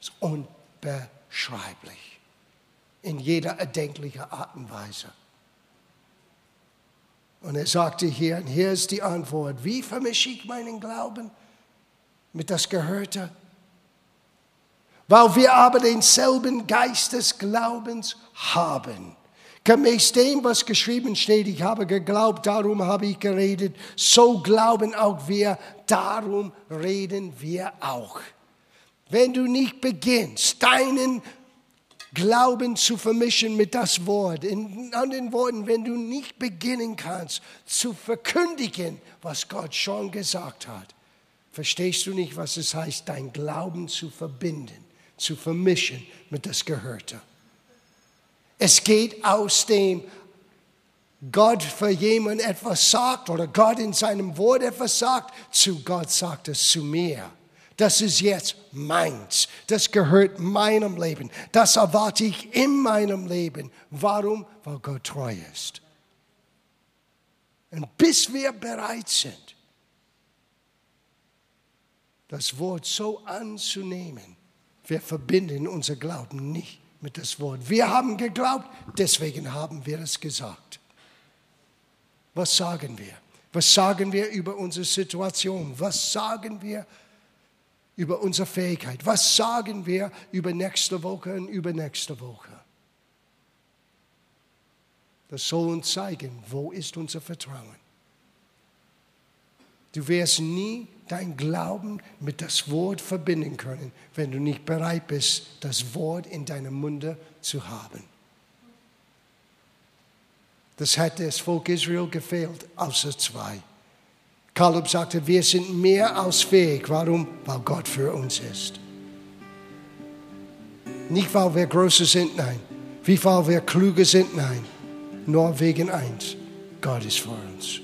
ist 0.00 0.10
unbeschreiblich. 0.18 2.18
In 3.02 3.20
jeder 3.20 3.60
erdenklichen 3.60 4.22
Art 4.22 4.56
und 4.56 4.68
Weise. 4.68 5.06
Und 7.42 7.54
er 7.54 7.66
sagte 7.68 8.06
hier, 8.06 8.38
und 8.38 8.48
hier 8.48 8.72
ist 8.72 8.90
die 8.90 9.04
Antwort, 9.04 9.62
wie 9.62 9.84
vermische 9.84 10.30
ich 10.30 10.44
meinen 10.46 10.80
Glauben 10.80 11.30
mit 12.32 12.50
das 12.50 12.68
Gehörte? 12.68 13.30
Weil 15.06 15.36
wir 15.36 15.54
aber 15.54 15.78
denselben 15.78 16.66
Geist 16.66 17.12
des 17.12 17.38
Glaubens 17.38 18.16
haben. 18.34 19.14
Gemäß 19.64 20.12
dem, 20.12 20.44
was 20.44 20.66
geschrieben 20.66 21.16
steht, 21.16 21.48
ich 21.48 21.62
habe 21.62 21.86
geglaubt, 21.86 22.46
darum 22.46 22.82
habe 22.82 23.06
ich 23.06 23.18
geredet, 23.18 23.74
so 23.96 24.40
glauben 24.40 24.94
auch 24.94 25.26
wir, 25.26 25.58
darum 25.86 26.52
reden 26.70 27.32
wir 27.40 27.72
auch. 27.80 28.20
Wenn 29.08 29.32
du 29.32 29.46
nicht 29.46 29.80
beginnst, 29.80 30.62
deinen 30.62 31.22
Glauben 32.14 32.76
zu 32.76 32.96
vermischen 32.96 33.56
mit 33.56 33.74
das 33.74 34.06
Wort. 34.06 34.44
In 34.44 34.94
anderen 34.94 35.32
Worten, 35.32 35.66
wenn 35.66 35.84
du 35.84 35.96
nicht 35.96 36.38
beginnen 36.38 36.94
kannst 36.94 37.42
zu 37.66 37.92
verkündigen, 37.92 39.00
was 39.20 39.48
Gott 39.48 39.74
schon 39.74 40.12
gesagt 40.12 40.68
hat, 40.68 40.94
verstehst 41.50 42.06
du 42.06 42.14
nicht, 42.14 42.36
was 42.36 42.56
es 42.56 42.72
heißt, 42.72 43.08
dein 43.08 43.32
Glauben 43.32 43.88
zu 43.88 44.10
verbinden, 44.10 44.84
zu 45.16 45.34
vermischen 45.34 46.06
mit 46.30 46.46
das 46.46 46.64
Gehörte. 46.64 47.20
Es 48.58 48.82
geht 48.82 49.24
aus 49.24 49.66
dem 49.66 50.02
Gott 51.32 51.62
für 51.62 51.88
jemand 51.88 52.40
etwas 52.40 52.90
sagt 52.90 53.30
oder 53.30 53.46
Gott 53.46 53.78
in 53.78 53.92
seinem 53.92 54.36
Wort 54.36 54.62
etwas 54.62 54.98
sagt, 54.98 55.34
zu 55.50 55.82
Gott 55.82 56.10
sagt 56.10 56.48
es 56.48 56.70
zu 56.70 56.82
mir. 56.82 57.30
Das 57.76 58.00
ist 58.00 58.20
jetzt 58.20 58.56
meins. 58.72 59.48
Das 59.66 59.90
gehört 59.90 60.38
meinem 60.38 61.00
Leben. 61.00 61.30
Das 61.50 61.76
erwarte 61.76 62.24
ich 62.24 62.54
in 62.54 62.80
meinem 62.80 63.26
Leben. 63.26 63.72
Warum? 63.90 64.46
Weil 64.62 64.78
Gott 64.78 65.04
treu 65.04 65.34
ist. 65.52 65.80
Und 67.70 67.96
bis 67.96 68.32
wir 68.32 68.52
bereit 68.52 69.08
sind, 69.08 69.56
das 72.28 72.56
Wort 72.58 72.86
so 72.86 73.18
anzunehmen, 73.24 74.36
wir 74.86 75.00
verbinden 75.00 75.66
unser 75.66 75.96
Glauben 75.96 76.52
nicht 76.52 76.83
mit 77.04 77.16
das 77.16 77.38
Wort. 77.38 77.70
Wir 77.70 77.88
haben 77.88 78.16
geglaubt, 78.16 78.66
deswegen 78.98 79.52
haben 79.52 79.86
wir 79.86 80.00
es 80.00 80.18
gesagt. 80.18 80.80
Was 82.34 82.56
sagen 82.56 82.98
wir? 82.98 83.14
Was 83.52 83.72
sagen 83.72 84.12
wir 84.12 84.28
über 84.30 84.56
unsere 84.56 84.84
Situation? 84.84 85.72
Was 85.78 86.12
sagen 86.12 86.60
wir 86.60 86.80
über 86.80 86.86
über 87.96 88.20
unsere 88.20 88.46
Fähigkeit. 88.46 89.04
Was 89.06 89.36
sagen 89.36 89.86
wir 89.86 90.10
über 90.32 90.52
nächste 90.52 91.02
Woche 91.02 91.34
und 91.34 91.48
übernächste 91.48 92.18
Woche? 92.20 92.50
Das 95.28 95.46
soll 95.48 95.68
uns 95.70 95.92
zeigen, 95.92 96.42
wo 96.48 96.72
ist 96.72 96.96
unser 96.96 97.20
Vertrauen. 97.20 97.83
Du 99.94 100.06
wirst 100.08 100.40
nie 100.40 100.88
dein 101.08 101.36
Glauben 101.36 102.00
mit 102.18 102.42
das 102.42 102.68
Wort 102.68 103.00
verbinden 103.00 103.56
können, 103.56 103.92
wenn 104.16 104.32
du 104.32 104.38
nicht 104.40 104.64
bereit 104.64 105.06
bist, 105.06 105.46
das 105.60 105.94
Wort 105.94 106.26
in 106.26 106.44
deinem 106.44 106.74
Munde 106.74 107.16
zu 107.40 107.66
haben. 107.68 108.02
Das 110.76 110.98
hat 110.98 111.20
das 111.20 111.38
Volk 111.38 111.68
Israel 111.68 112.08
gefehlt, 112.08 112.66
außer 112.74 113.16
zwei. 113.16 113.62
Kaleb 114.52 114.88
sagte, 114.88 115.24
wir 115.24 115.42
sind 115.42 115.80
mehr 115.80 116.16
als 116.16 116.42
fähig. 116.42 116.88
Warum? 116.88 117.28
Weil 117.44 117.60
Gott 117.60 117.86
für 117.86 118.12
uns 118.12 118.40
ist. 118.40 118.80
Nicht, 121.08 121.32
weil 121.34 121.54
wir 121.54 121.66
größer 121.66 122.04
sind, 122.04 122.36
nein. 122.36 122.58
Wie 123.04 123.22
weil 123.22 123.46
wir 123.46 123.60
klüger 123.60 124.04
sind, 124.04 124.34
nein. 124.36 124.64
Nur 125.26 125.58
wegen 125.60 125.90
eins. 125.90 126.36
Gott 126.80 127.04
ist 127.04 127.20
für 127.20 127.30
uns. 127.30 127.83